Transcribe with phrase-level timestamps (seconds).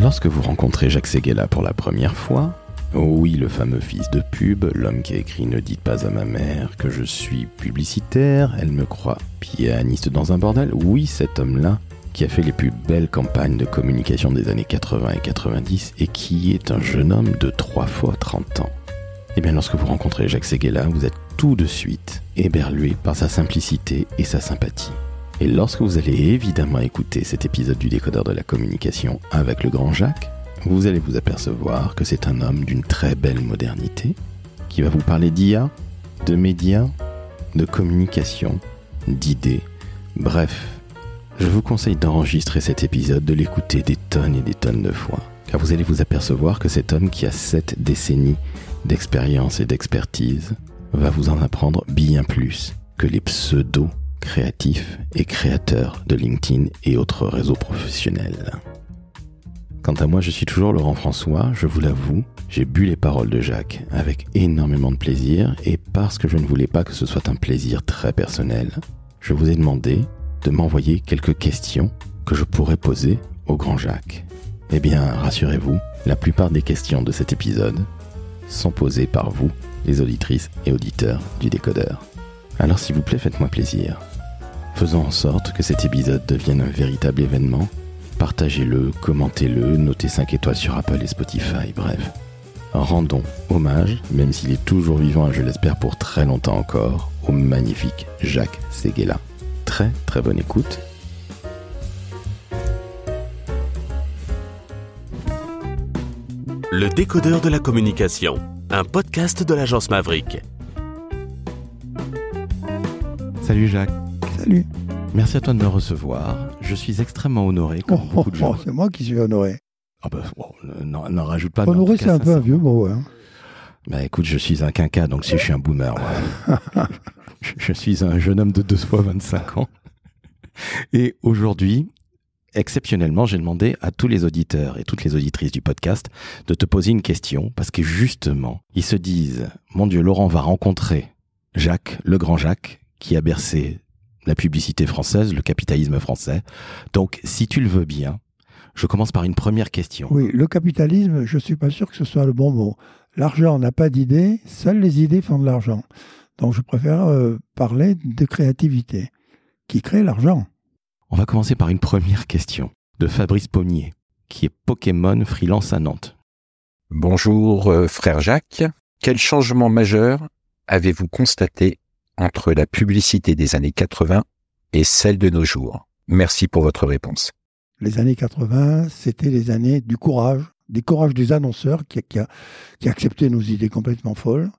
[0.00, 2.54] Lorsque vous rencontrez Jacques Seguela pour la première fois,
[2.94, 6.24] oui, le fameux fils de pub, l'homme qui a écrit Ne dites pas à ma
[6.24, 11.80] mère que je suis publicitaire, elle me croit pianiste dans un bordel, oui, cet homme-là,
[12.12, 16.06] qui a fait les plus belles campagnes de communication des années 80 et 90 et
[16.06, 18.70] qui est un jeune homme de 3 fois 30 ans.
[19.36, 23.28] Eh bien, lorsque vous rencontrez Jacques Seguela, vous êtes tout de suite éberlué par sa
[23.28, 24.92] simplicité et sa sympathie.
[25.40, 29.70] Et lorsque vous allez évidemment écouter cet épisode du décodeur de la communication avec le
[29.70, 30.30] grand Jacques,
[30.64, 34.14] vous allez vous apercevoir que c'est un homme d'une très belle modernité,
[34.68, 35.70] qui va vous parler d'IA,
[36.26, 36.86] de médias,
[37.54, 38.58] de communication,
[39.08, 39.60] d'idées,
[40.16, 40.68] bref.
[41.38, 45.18] Je vous conseille d'enregistrer cet épisode, de l'écouter des tonnes et des tonnes de fois,
[45.46, 48.36] car vous allez vous apercevoir que cet homme qui a sept décennies
[48.84, 50.54] d'expérience et d'expertise
[50.92, 53.90] va vous en apprendre bien plus que les pseudos
[54.20, 58.52] créatifs et créateurs de LinkedIn et autres réseaux professionnels.
[59.82, 63.28] Quant à moi, je suis toujours Laurent François, je vous l'avoue, j'ai bu les paroles
[63.28, 67.04] de Jacques avec énormément de plaisir et parce que je ne voulais pas que ce
[67.04, 68.70] soit un plaisir très personnel,
[69.20, 70.00] je vous ai demandé
[70.42, 71.90] de m'envoyer quelques questions
[72.24, 74.24] que je pourrais poser au grand Jacques.
[74.70, 77.78] Eh bien, rassurez-vous, la plupart des questions de cet épisode
[78.48, 79.50] sont posées par vous,
[79.86, 82.00] les auditrices et auditeurs du décodeur.
[82.58, 84.00] Alors s'il vous plaît, faites-moi plaisir.
[84.74, 87.68] Faisons en sorte que cet épisode devienne un véritable événement.
[88.18, 92.10] Partagez-le, commentez-le, notez 5 étoiles sur Apple et Spotify, bref.
[92.72, 97.32] Rendons hommage, même s'il est toujours vivant et je l'espère pour très longtemps encore, au
[97.32, 99.18] magnifique Jacques Seguela.
[99.64, 100.80] Très très bonne écoute.
[106.72, 110.42] Le décodeur de la communication, un podcast de l'agence Maverick.
[113.46, 113.90] Salut Jacques.
[114.38, 114.64] Salut.
[115.14, 116.36] Merci à toi de me recevoir.
[116.60, 118.54] Je suis extrêmement honoré, comme Oh, beaucoup de gens.
[118.54, 119.58] oh, c'est moi qui suis honoré.
[120.02, 120.46] Ah bah, bon,
[120.84, 121.64] n'en rajoute pas.
[121.66, 122.86] Honoré, c'est un peu un vieux mot.
[122.86, 123.04] Hein.
[123.86, 125.94] Bah écoute, je suis un quinca, donc si je suis un boomer,
[127.42, 129.68] je, je suis un jeune homme de 2 fois 25 ans.
[130.94, 131.88] Et aujourd'hui,
[132.54, 136.08] exceptionnellement, j'ai demandé à tous les auditeurs et toutes les auditrices du podcast
[136.46, 140.40] de te poser une question, parce que justement, ils se disent, mon Dieu, Laurent va
[140.40, 141.08] rencontrer
[141.54, 143.80] Jacques, le grand Jacques, qui a bercé
[144.24, 146.40] la publicité française, le capitalisme français.
[146.94, 148.18] Donc, si tu le veux bien,
[148.74, 150.08] je commence par une première question.
[150.10, 152.78] Oui, le capitalisme, je ne suis pas sûr que ce soit le bon mot.
[153.14, 155.84] L'argent n'a pas d'idées, seules les idées font de l'argent.
[156.38, 159.10] Donc je préfère euh, parler de créativité,
[159.68, 160.46] qui crée l'argent?
[161.10, 162.70] On va commencer par une première question
[163.00, 163.92] de Fabrice Pommier,
[164.30, 166.16] qui est Pokémon freelance à Nantes.
[166.88, 168.64] Bonjour euh, frère Jacques.
[168.98, 170.26] Quel changement majeur
[170.68, 171.78] avez-vous constaté
[172.18, 174.22] entre la publicité des années 80
[174.72, 177.30] et celle de nos jours Merci pour votre réponse.
[177.80, 182.28] Les années 80, c'était les années du courage, des courages des annonceurs qui, qui, a-
[182.78, 184.50] qui acceptaient nos idées complètement folles,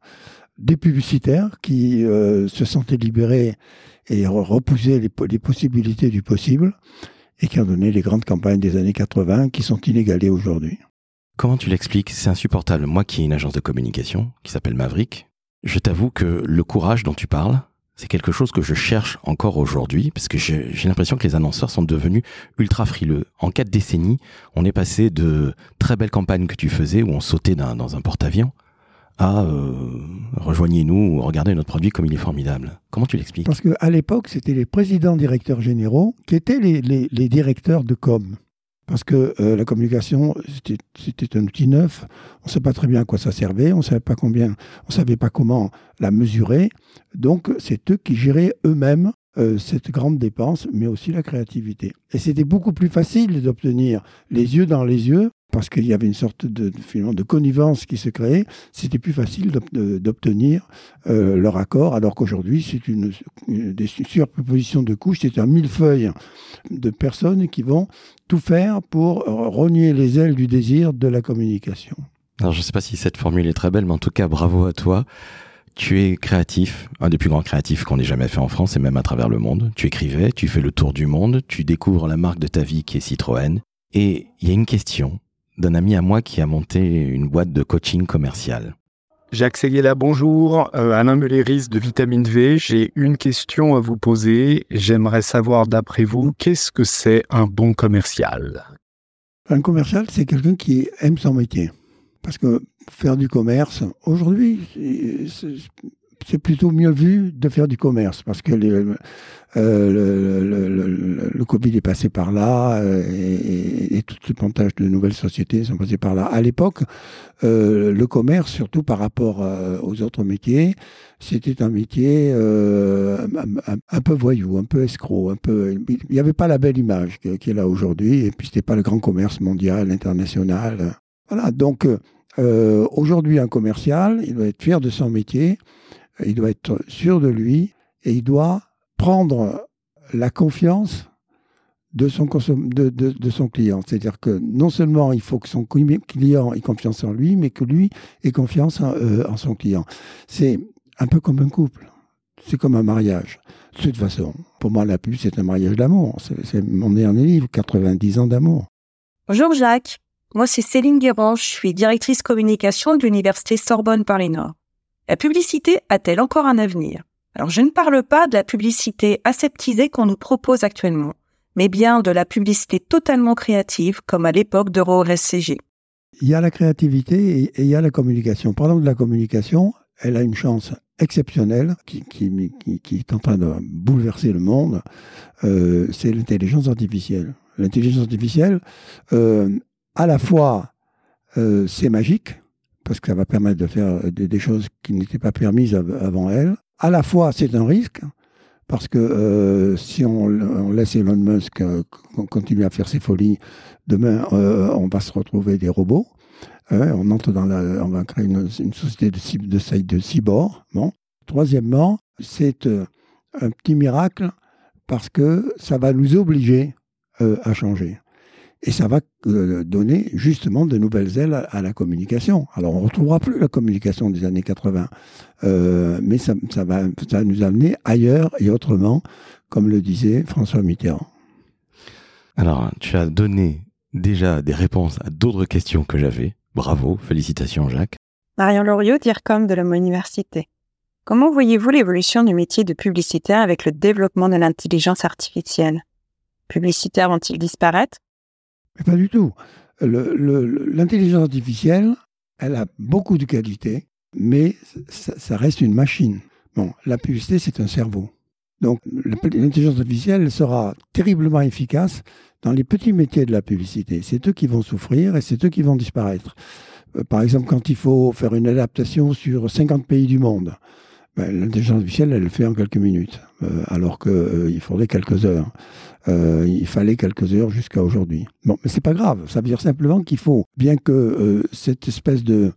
[0.57, 3.55] des publicitaires qui euh, se sentaient libérés
[4.07, 6.77] et re- repoussaient les, les possibilités du possible
[7.39, 10.79] et qui ont donné les grandes campagnes des années 80 qui sont inégalées aujourd'hui.
[11.37, 12.09] Comment tu l'expliques?
[12.11, 12.85] C'est insupportable.
[12.85, 15.27] Moi qui ai une agence de communication qui s'appelle Maverick,
[15.65, 17.59] je t'avoue que le courage dont tu parles,
[17.95, 21.69] c'est quelque chose que je cherche encore aujourd'hui, parce que j'ai l'impression que les annonceurs
[21.69, 22.23] sont devenus
[22.57, 23.25] ultra frileux.
[23.39, 24.19] En quatre décennies,
[24.55, 28.01] on est passé de très belles campagnes que tu faisais où on sautait dans un
[28.01, 28.51] porte-avions
[29.17, 30.01] à euh,
[30.35, 32.79] rejoignez-nous, regardez notre produit comme il est formidable.
[32.91, 33.45] Comment tu l'expliques?
[33.45, 38.35] Parce qu'à l'époque, c'était les présidents directeurs généraux qui étaient les directeurs de com.
[38.87, 42.05] Parce que euh, la communication, c'était- un outil neuf.
[42.43, 43.73] On ne savait pas très bien à quoi ça servait.
[43.73, 44.55] On ne savait pas combien,
[44.87, 46.69] on savait pas comment la mesurer.
[47.15, 51.91] Donc, c'est eux qui géraient eux-mêmes euh, cette grande dépense, mais aussi la créativité.
[52.13, 56.07] Et c'était beaucoup plus facile d'obtenir les yeux dans les yeux, parce qu'il y avait
[56.07, 58.45] une sorte de, finalement, de connivence qui se créait.
[58.73, 60.67] C'était plus facile d'obtenir
[61.07, 63.11] euh, leur accord, alors qu'aujourd'hui, c'est une,
[63.47, 66.11] une- des surpropositions de couches, c'est un millefeuille
[66.71, 67.87] de personnes qui vont
[68.27, 71.95] tout faire pour rogner les ailes du désir de la communication.
[72.41, 74.27] Alors je ne sais pas si cette formule est très belle, mais en tout cas
[74.27, 75.05] bravo à toi.
[75.75, 78.79] Tu es créatif, un des plus grands créatifs qu'on ait jamais fait en France et
[78.79, 79.71] même à travers le monde.
[79.75, 82.83] Tu écrivais, tu fais le tour du monde, tu découvres la marque de ta vie
[82.85, 83.59] qui est Citroën.
[83.93, 85.19] Et il y a une question
[85.57, 88.75] d'un ami à moi qui a monté une boîte de coaching commercial.
[89.31, 90.69] Jacques Seguela, bonjour.
[90.75, 92.57] Euh, Alain Mulleris de Vitamine V.
[92.57, 94.65] J'ai une question à vous poser.
[94.69, 98.63] J'aimerais savoir, d'après vous, qu'est-ce que c'est un bon commercial?
[99.49, 101.71] Un commercial, c'est quelqu'un qui aime son métier.
[102.21, 104.61] Parce que faire du commerce, aujourd'hui,
[106.25, 108.51] c'est- plutôt mieux vu de faire du commerce parce que
[109.57, 113.03] euh, le, Covid est passé par là euh,
[113.91, 116.25] et, tout le montage de nouvelles sociétés sont passés par là.
[116.25, 116.79] À l'époque,
[117.43, 119.45] euh, le commerce, surtout par rapport
[119.81, 120.75] aux autres métiers,
[121.19, 125.75] c'était un métier un, peu voyou, un peu escroc, un peu.
[125.87, 128.75] Il n'y avait pas la belle image qui est là aujourd'hui et puis c'était pas
[128.75, 130.95] le grand commerce mondial, international.
[131.29, 131.87] Voilà, donc
[132.37, 135.57] aujourd'hui un commercial, il doit être fier de son métier,
[136.23, 137.73] il doit être sûr de lui
[138.03, 138.61] et il doit
[138.97, 139.67] prendre
[140.13, 141.09] la confiance
[141.93, 143.81] de son, de, de, son client.
[143.85, 147.63] C'est-à-dire que non seulement il faut que son client ait confiance en lui, mais que
[147.63, 147.89] lui
[148.23, 149.85] ait confiance en, euh, son client.
[150.27, 150.59] C'est
[150.99, 151.89] un peu comme un couple.
[152.45, 153.39] C'est comme un mariage.
[153.77, 156.17] De toute façon, pour moi, la pub, c'est un mariage d'amour.
[156.43, 158.67] C'est mon dernier livre, 90 ans d'amour.
[159.27, 159.99] Bonjour Jacques.
[160.33, 161.41] Moi, c'est Céline Guérange.
[161.41, 164.53] Je suis directrice communication de l'Université Sorbonne Paris-Nord.
[165.07, 167.03] La publicité a-t-elle encore un avenir?
[167.35, 171.13] Alors je ne parle pas de la publicité aseptisée qu'on nous propose actuellement,
[171.55, 175.57] mais bien de la publicité totalement créative comme à l'époque d'EuroSCG.
[176.21, 178.53] Il y a la créativité et, il y a la communication.
[178.53, 182.03] Parlons de la communication, elle a une chance exceptionnelle qui,
[182.91, 184.81] est en train de bouleverser le monde,
[185.43, 187.35] euh, c'est l'intelligence artificielle.
[187.57, 188.59] L'intelligence artificielle,
[189.13, 189.49] euh,
[189.93, 190.73] à la fois,
[191.37, 192.35] euh, c'est magique,
[192.85, 196.55] parce que ça va permettre de faire des, choses qui n'étaient pas permises avant elle,
[196.79, 198.01] à la fois, c'est un risque,
[198.67, 201.83] parce que euh, si on, laisse Elon Musk euh,
[202.29, 203.39] continuer à faire ses folies,
[203.87, 206.05] demain, euh, on va se retrouver des robots.
[206.71, 210.91] on entre dans la, on va créer une, société de, de.
[211.25, 212.67] Troisièmement, c'est
[213.39, 214.29] un petit miracle
[214.87, 216.75] parce que ça va nous obliger
[217.19, 217.99] à changer.
[218.67, 222.47] Et ça va euh, donner justement de nouvelles ailes à, la communication.
[222.55, 224.87] Alors on ne retrouvera plus la communication des années 80,
[225.43, 229.03] euh, mais ça, va, ça nous amener ailleurs et autrement,
[229.49, 231.07] comme le disait François Mitterrand.
[232.37, 233.61] Alors tu as donné
[233.93, 236.35] déjà des réponses à d'autres questions que j'avais.
[236.55, 237.97] Bravo, félicitations Jacques.
[238.39, 240.49] Marion Loriot, DIRCOM de la Université.
[241.03, 245.83] Comment voyez-vous l'évolution du métier de publicitaire avec le développement de l'intelligence artificielle?
[246.47, 247.99] Publicitaires vont-ils disparaître?
[248.83, 249.31] Pas du tout.
[249.81, 251.95] L'intelligence artificielle,
[252.39, 254.55] elle a beaucoup de qualités, mais
[254.87, 256.19] ça, reste une machine.
[256.55, 258.09] Bon, la publicité, c'est un cerveau.
[258.61, 262.03] Donc, l'intelligence artificielle sera terriblement efficace
[262.41, 264.01] dans les petits métiers de la publicité.
[264.01, 266.35] C'est eux qui vont souffrir et c'est eux qui vont disparaître.
[266.95, 270.55] Euh, par exemple, quand il faut faire une adaptation sur 50 pays du monde,
[271.15, 275.25] ben, l'intelligence artificielle, elle le fait en quelques minutes, euh, alors qu'il euh, faudrait quelques
[275.25, 275.51] heures.
[276.07, 278.25] Euh, il fallait quelques heures jusqu'à aujourd'hui.
[278.43, 279.29] Bon, mais c'est pas grave.
[279.29, 282.51] Ça veut dire simplement qu'il faut, bien que cette espèce de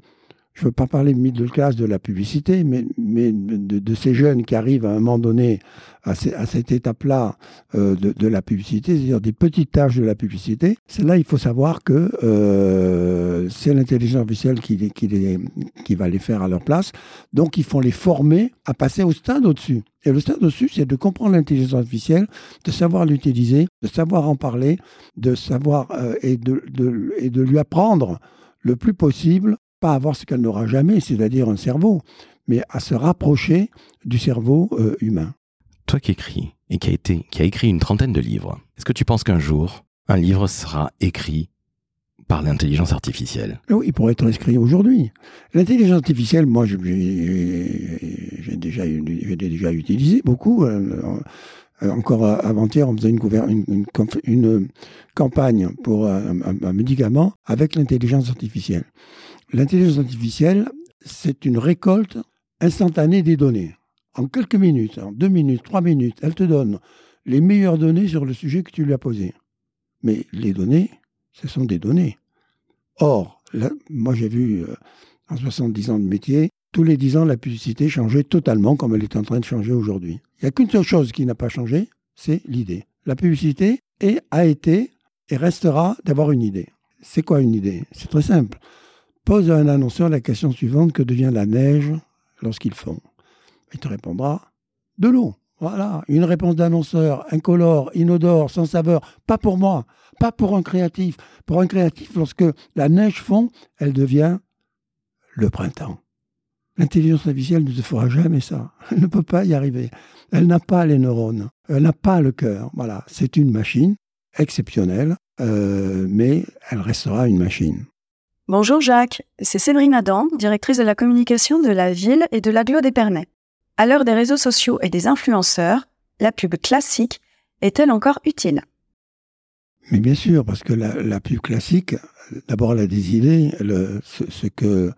[0.58, 2.84] je ne veux pas parler middle class de la publicité, mais,
[3.32, 5.60] de, ces jeunes qui arrivent à un moment donné
[6.02, 7.36] à, cette étape-là
[7.76, 10.76] euh, de, la publicité, c'est-à-dire des petites tâches de la publicité.
[10.88, 16.48] C'est là il faut savoir que euh, c'est l'intelligence artificielle qui, va les faire à
[16.48, 16.90] leur place.
[17.32, 19.82] Donc il faut les former à passer au stade au-dessus.
[20.04, 22.26] Et le stade au-dessus, c'est de comprendre l'intelligence artificielle,
[22.64, 24.78] de savoir l'utiliser, de savoir en parler,
[25.16, 28.18] de savoir euh, et de lui apprendre
[28.60, 32.02] le plus possible pas avoir ce qu'elle n'aura jamais, c'est-à-dire un cerveau,
[32.46, 33.70] mais à se rapprocher
[34.04, 35.34] du cerveau euh, humain.
[35.86, 38.84] Toi qui écris et qui a, été, qui a écrit une trentaine de livres, est-ce
[38.84, 41.48] que tu penses qu'un jour, un livre sera écrit
[42.26, 43.60] par l'intelligence artificielle?
[43.70, 45.10] Oui, il pourrait être écrit aujourd'hui.
[45.54, 46.76] L'intelligence artificielle, moi, j'ai
[48.56, 50.64] déjà, déjà utilisé beaucoup.
[50.64, 51.20] Euh,
[51.82, 53.86] encore avant-hier, on faisait une,
[54.24, 54.68] une,
[55.14, 58.84] campagne pour un médicament avec l'intelligence artificielle.
[59.52, 60.68] L'intelligence artificielle,
[61.04, 62.18] c'est une récolte
[62.60, 63.74] instantanée des données.
[64.14, 66.80] En quelques minutes, en deux minutes, trois minutes, elle te donne
[67.24, 69.34] les meilleures données sur le sujet que tu lui as posé.
[70.02, 70.90] Mais les données,
[71.32, 72.18] ce sont des données.
[72.96, 73.42] Or,
[73.90, 74.74] moi j'ai vu euh,
[75.28, 79.04] en 70 ans de métier, tous les 10 ans, la publicité changeait totalement comme elle
[79.04, 80.20] est en train de changer aujourd'hui.
[80.40, 82.84] Il n'y a qu'une seule chose qui n'a pas changé, c'est l'idée.
[83.06, 83.80] La publicité
[84.30, 84.90] a été
[85.30, 86.68] et restera d'avoir une idée.
[87.00, 87.84] C'est quoi une idée?
[87.92, 88.58] C'est très simple
[89.28, 91.92] pose à un annonceur la question suivante que devient la neige
[92.40, 92.98] lorsqu'il fond
[93.74, 94.52] Il te répondra
[94.96, 95.34] de l'eau.
[95.60, 99.84] Voilà, une réponse d'annonceur, incolore, inodore, sans saveur, pas pour moi,
[100.18, 101.18] pas pour un créatif.
[101.44, 102.44] Pour un créatif, lorsque
[102.74, 104.38] la neige fond, elle devient
[105.34, 105.98] le printemps.
[106.78, 108.72] L'intelligence artificielle ne te fera jamais ça.
[108.90, 109.90] Elle ne peut pas y arriver.
[110.32, 111.48] Elle n'a pas les neurones.
[111.68, 112.70] Elle n'a pas le cœur.
[112.74, 113.96] Voilà, c'est une machine
[114.38, 117.86] exceptionnelle, euh, mais elle restera une machine.
[118.46, 122.80] Bonjour Jacques, c'est Séverine Adam, directrice de la communication de la ville et de l'agglo
[122.80, 123.26] d'Épernay.
[123.76, 125.86] À l'heure des réseaux sociaux et des influenceurs,
[126.20, 127.20] la pub classique
[127.60, 128.62] est-elle encore utile?
[129.90, 131.96] Mais bien sûr, parce que la, pub classique,
[132.48, 133.50] d'abord, elle a des idées,
[134.02, 134.92] ce, que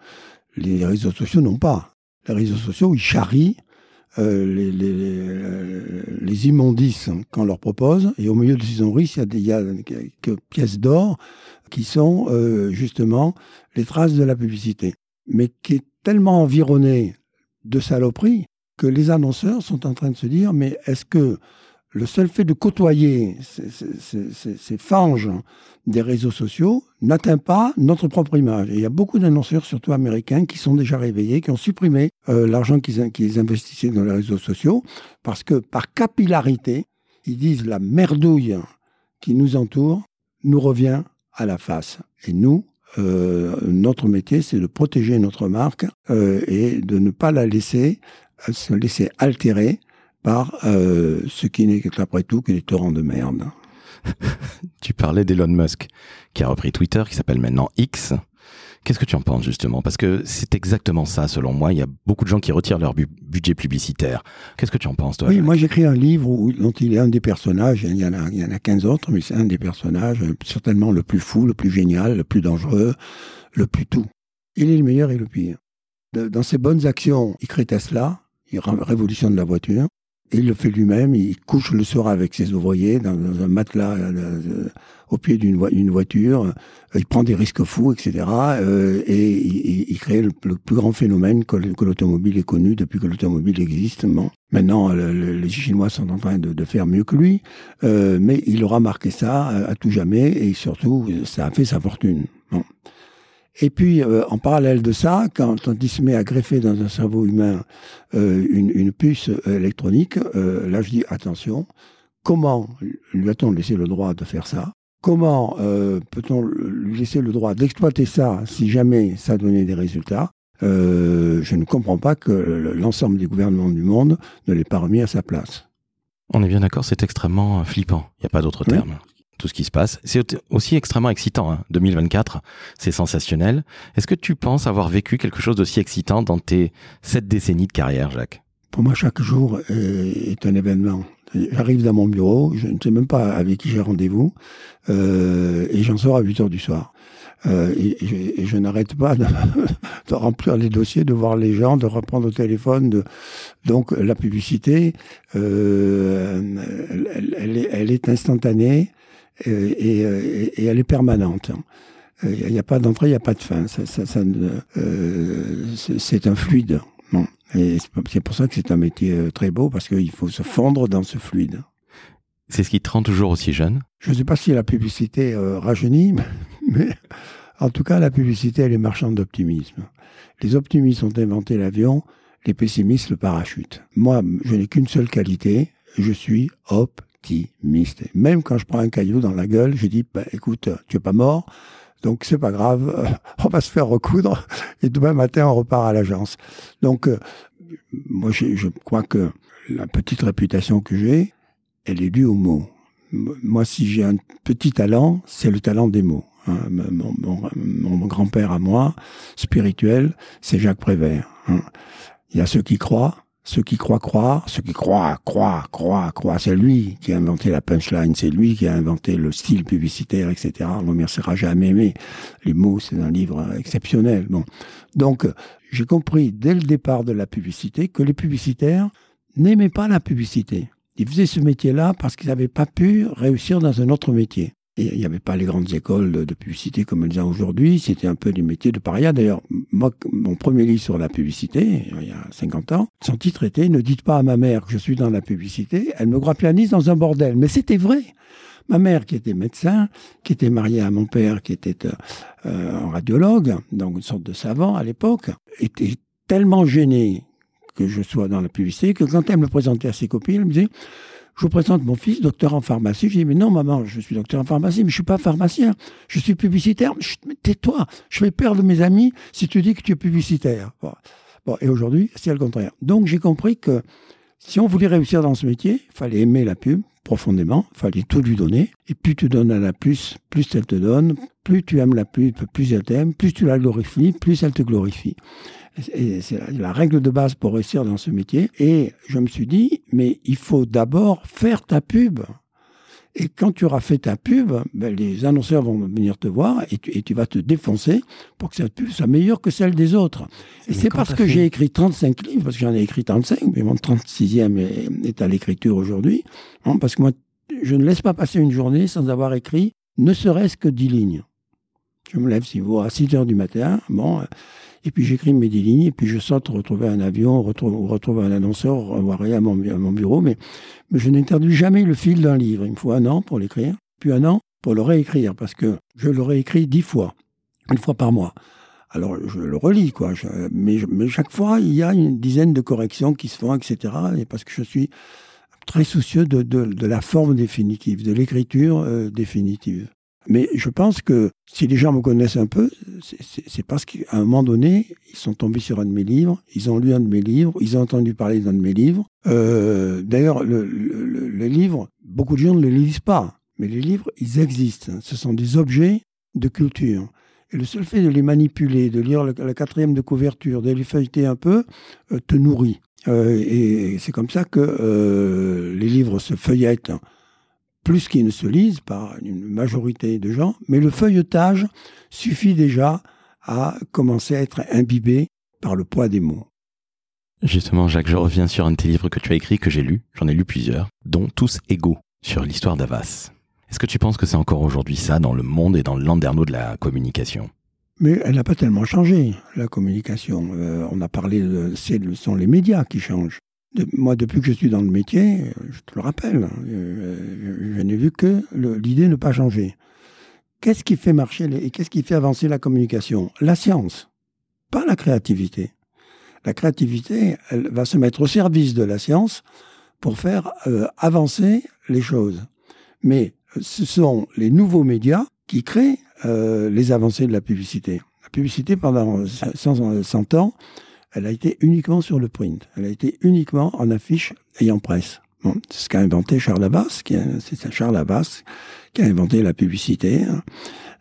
[0.57, 1.95] les réseaux sociaux n'ont pas.
[2.28, 3.57] Les réseaux sociaux, ils charrient
[4.19, 9.52] euh, euh, les, immondices qu'on leur propose, et au milieu de ces immondices, il y
[9.52, 11.16] a, quelques pièces d'or
[11.71, 13.37] qui sont euh, justement
[13.76, 14.95] les traces de la publicité,
[15.28, 17.14] mais qui est tellement environné
[17.64, 21.38] de saloperies que les annonceurs sont en train de se dire, mais est-ce que
[21.92, 25.30] le seul fait de côtoyer ces, fanges
[25.87, 28.70] des réseaux sociaux n'atteint pas notre propre image.
[28.70, 32.11] Et il y a beaucoup d'annonceurs, surtout américains, qui sont déjà réveillés, qui ont supprimé
[32.28, 34.85] euh, l'argent qu'ils investissaient dans les réseaux sociaux,
[35.23, 36.85] parce que par capillarité,
[37.26, 38.56] ils disent la merdouille
[39.20, 40.02] qui nous entoure
[40.44, 41.99] nous revient à la face.
[42.25, 42.64] Et nous,
[42.99, 48.00] euh, notre métier, c'est de protéger notre marque euh, et de ne pas la laisser
[48.49, 49.80] se laisser altérer
[50.22, 53.44] par euh, ce qui n'est qu'après tout que des torrents de merde.
[54.80, 55.88] tu parlais d'Elon Musk,
[56.34, 58.14] qui a repris Twitter, qui s'appelle maintenant X.
[58.82, 59.82] Qu'est-ce que tu en penses justement?
[59.82, 61.72] Parce que c'est exactement ça, selon moi.
[61.74, 64.22] Il y a beaucoup de gens qui retirent leur budget publicitaire.
[64.56, 66.98] Qu'est-ce que tu en penses, toi Oui, moi j'écris un livre où, dont il est
[66.98, 67.82] un des personnages.
[67.82, 70.20] Il y en a, il y en a 15 autres, mais c'est un des personnages,
[70.44, 72.94] certainement le plus fou, le plus génial, le plus dangereux,
[73.52, 74.06] le plus tout.
[74.56, 75.58] Il est le meilleur et le pire.
[76.14, 79.88] dans ses bonnes actions, il crée Tesla, il révolutionne la voiture.
[80.32, 84.12] Il le fait lui-même, il couche le soir avec ses ouvriers dans, un matelas euh,
[84.14, 84.68] euh,
[85.08, 86.52] au pied d'une voiture, euh,
[86.94, 88.25] il prend des risques fous, etc.
[89.06, 94.06] et il, crée le, plus grand phénomène que, l'automobile est connu depuis que l'automobile existe.
[94.52, 97.42] Maintenant, les Chinois sont en train de, faire mieux que lui,
[97.82, 102.26] mais il aura marqué ça à, tout jamais, et surtout, ça a fait sa fortune.
[103.59, 106.88] Et puis, euh, en parallèle de ça, quand, on se met à greffer dans un
[106.88, 107.62] cerveau humain
[108.14, 111.66] euh, une, puce euh, électronique, là je dis attention,
[112.23, 112.69] comment
[113.12, 114.73] lui a-t-on laissé le droit de faire ça?
[115.02, 115.57] Comment
[116.11, 120.30] peut-on lui laisser le droit d'exploiter ça si jamais ça donnait des résultats?
[120.61, 122.33] Je ne comprends pas que
[122.76, 125.64] l'ensemble des gouvernements du monde ne l'ait pas remis à sa place.
[126.35, 128.11] On est bien d'accord, c'est extrêmement flippant.
[128.19, 128.99] Il n'y a pas d'autre terme
[129.40, 129.99] tout ce qui se passe.
[130.04, 131.50] C'est aussi extrêmement excitant.
[131.50, 131.64] Hein.
[131.70, 132.42] 2024,
[132.78, 133.64] c'est sensationnel.
[133.97, 137.73] Est-ce que tu penses avoir vécu quelque chose d'aussi excitant dans tes sept décennies de
[137.73, 138.42] carrière, Jacques?
[138.70, 141.04] Pour moi, chaque jour est un événement.
[141.35, 144.35] J'arrive dans mon bureau, je ne sais même pas avec qui j'ai rendez-vous,
[144.88, 146.92] euh, et j'en sors à 8 heures du soir.
[147.47, 147.97] Euh, et,
[148.44, 149.14] je, n'arrête pas
[150.09, 153.04] de, remplir les dossiers, de voir les gens, de reprendre au téléphone.
[153.64, 154.92] Donc la publicité,
[155.37, 156.42] euh,
[157.37, 158.90] elle, est, instantanée.
[159.47, 161.50] Euh, euh, et, elle est permanente.
[162.23, 163.66] Il n'y a pas d'entrée, il n'y a pas de fin.
[163.66, 163.82] Ça,
[164.76, 166.80] euh, c'est un fluide.
[167.54, 167.78] Et
[168.09, 171.02] c'est pour ça que c'est un métier très beau, parce qu'il faut se fondre dans
[171.02, 171.62] ce fluide.
[172.49, 173.80] C'est ce qui te rend toujours aussi jeune?
[173.99, 176.14] Je ne sais pas si la publicité rajeunit,
[176.70, 176.90] mais
[177.59, 179.82] en tout cas, la publicité, elle est marchande d'optimisme.
[180.42, 182.02] Les optimistes ont inventé l'avion,
[182.47, 183.82] les pessimistes le parachute.
[183.97, 187.00] Moi, je n'ai qu'une seule qualité, je suis hop
[188.14, 191.00] Même quand je prends un caillou dans la gueule, je dis, bah, écoute, tu es
[191.00, 191.46] pas mort,
[192.02, 194.46] donc c'est pas grave, on va se faire recoudre
[194.82, 196.36] et demain matin on repart à l'agence.
[196.82, 197.18] Donc euh,
[198.08, 199.30] moi je crois que
[199.68, 201.34] la petite réputation que j'ai,
[201.84, 202.68] elle est due aux mots.
[203.12, 206.24] Moi si j'ai un petit talent, c'est le talent des mots.
[206.46, 206.58] Hein.
[206.70, 208.94] Mon, grand-père à moi,
[209.36, 211.28] spirituel, c'est Jacques Prévert.
[211.48, 211.60] Hein.
[212.30, 216.12] Il y a ceux qui croient, ceux qui croient croire, ceux qui croient, croient, croient,
[216.14, 216.38] croient.
[216.38, 220.30] C'est lui qui a inventé la punchline, c'est lui qui a inventé le style publicitaire,
[220.30, 220.71] etc.
[220.78, 221.95] On ne remerciera jamais, mais
[222.45, 224.28] les mots, c'est un livre exceptionnel.
[224.95, 225.26] Donc,
[225.73, 228.88] j'ai compris dès le départ de la publicité que les publicitaires
[229.37, 230.71] n'aimaient pas la publicité.
[230.95, 234.99] Ils faisaient ce métier-là parce qu'ils n'avaient pas pu réussir dans un autre métier il
[234.99, 237.78] n'y avait pas les grandes écoles de, publicité comme elles ont aujourd'hui.
[237.78, 239.12] C'était un peu des métiers de paria.
[239.12, 243.44] D'ailleurs, moi, mon premier livre sur la publicité, il y a 50 ans, son titre
[243.44, 246.18] était Ne dites pas à ma mère que je suis dans la publicité, elle me
[246.18, 247.37] croit pianiste dans un bordel.
[247.37, 248.02] Mais c'était vrai.
[248.68, 249.88] Ma mère, qui était médecin,
[250.22, 251.76] qui était mariée à mon père, qui était
[252.46, 255.94] euh, un radiologue, donc une sorte de savant à l'époque, était
[256.28, 257.25] tellement gênée
[257.75, 260.44] que je sois dans la publicité que quand elle me présentait à ses copines, elle
[260.44, 260.68] me disait
[261.40, 263.09] je vous présente mon fils, docteur en pharmacie.
[263.09, 265.75] Je dis, mais non, maman, je suis docteur en pharmacie, mais je suis pas pharmacien.
[266.06, 266.92] Je suis publicitaire.
[267.42, 270.73] Tais-toi, je vais perdre mes amis si tu dis que tu es publicitaire.
[271.47, 272.73] Bon, et aujourd'hui, c'est le contraire.
[272.82, 273.80] Donc, j'ai compris que
[274.38, 278.02] si on voulait réussir dans ce métier, il fallait aimer la pub profondément, il fallait
[278.02, 278.70] tout lui donner.
[278.88, 281.14] Et plus tu donnes à la plus, plus elle te donne.
[281.42, 283.14] Plus tu aimes la pub, plus elle t'aime.
[283.14, 285.16] Plus tu la glorifies, plus elle te glorifie.
[285.78, 288.50] C'est la, la, règle de base pour réussir dans ce métier.
[288.58, 292.20] Et je me suis dit, mais il faut d'abord faire ta pub.
[293.16, 296.78] Et quand tu auras fait ta pub, ben, les annonceurs vont venir te voir et
[296.78, 298.02] tu, et tu, vas te défoncer
[298.38, 300.28] pour que cette pub soit meilleure que celle des autres.
[300.68, 303.62] Et c'est parce que j'ai écrit 35 livres, parce que j'en ai écrit 35, mais
[303.62, 306.22] mon 36e est, est à l'écriture aujourd'hui,
[306.64, 307.10] hein, parce que moi,
[307.62, 311.22] je ne laisse pas passer une journée sans avoir écrit ne serait-ce que 10 lignes.
[312.12, 314.22] Je me lève, si vous, à 6 heures du matin, bon,
[314.84, 318.32] et puis j'écris mes 10 lignes, et puis je saute retrouver un avion, retrouver, un
[318.32, 320.37] annonceur, revoir à mon, à mon bureau, mais,
[320.92, 322.66] je n'interdis jamais le fil d'un livre.
[322.66, 325.78] Il me faut un an pour l'écrire, puis un an pour le réécrire, parce que
[325.96, 327.14] je le réécris dix fois,
[327.70, 328.34] une fois par mois.
[328.90, 330.14] Alors je le relis, quoi.
[330.50, 333.94] Mais, chaque fois, il y a une dizaine de corrections qui se font, etc.
[334.18, 334.90] Et parce que je suis
[335.66, 339.88] très soucieux de la forme définitive, de l'écriture euh, définitive.
[340.28, 342.70] Mais je pense que si les gens me connaissent un peu,
[343.02, 346.70] c'est parce qu'à un moment donné, ils sont tombés sur un de mes livres, ils
[346.70, 349.06] ont lu un de mes livres, ils ont entendu parler d'un de mes livres.
[349.26, 353.80] Euh, D'ailleurs, le, le, le, livre, beaucoup de gens ne le lisent pas, mais les
[353.80, 354.92] livres, ils existent.
[355.00, 356.02] Ce sont des objets
[356.34, 357.10] de culture.
[357.52, 360.84] Et le seul fait de les manipuler, de lire la quatrième de couverture, de les
[360.84, 361.64] feuilleter un peu,
[362.12, 362.80] euh, te nourrit.
[363.08, 366.92] Euh, et c'est comme ça que les livres se feuillettent
[367.84, 371.66] plus qu'ils ne se lisent par une majorité de gens, mais le feuilletage
[372.10, 373.02] suffit déjà
[373.42, 375.28] à commencer à être imbibé
[375.60, 376.46] par le poids des mots.
[377.42, 379.82] Justement, Jacques, je reviens sur un de tes livres que tu as écrit, que j'ai
[379.82, 383.30] lu, j'en ai lu plusieurs, dont Tous égaux, sur l'histoire d'Avas.
[383.70, 386.04] Est-ce que tu penses que c'est encore aujourd'hui ça dans le monde et dans le
[386.04, 387.49] landerneau de la communication?
[387.99, 390.50] Mais elle n'a pas tellement changé, la communication.
[390.54, 393.38] Euh, on a parlé, de, ce sont les médias qui changent.
[393.92, 397.96] Moi, depuis que je suis dans le métier, je te le rappelle, euh, je n'ai
[397.96, 399.76] vu que l'idée ne pas changer.
[400.60, 403.30] Qu'est-ce qui fait marcher et qu'est-ce qui fait avancer la communication?
[403.40, 404.10] La science,
[404.70, 405.72] pas la créativité.
[406.44, 409.44] La créativité, elle va se mettre au service de la science
[410.00, 412.46] pour faire euh, avancer les choses.
[413.02, 418.02] Mais ce sont les nouveaux médias qui créent euh, les avancées de la publicité.
[418.22, 420.54] La publicité, pendant 100, 100 ans,
[421.12, 422.68] elle a été uniquement sur le print.
[422.76, 425.20] Elle a été uniquement en affiche ayant presse.
[425.42, 427.02] Bon, c'est ce qu'a inventé Charles Abbas,
[427.40, 428.42] c'est Charles Abbas
[428.92, 430.25] qui a inventé la publicité.
[430.25, 430.42] Hein.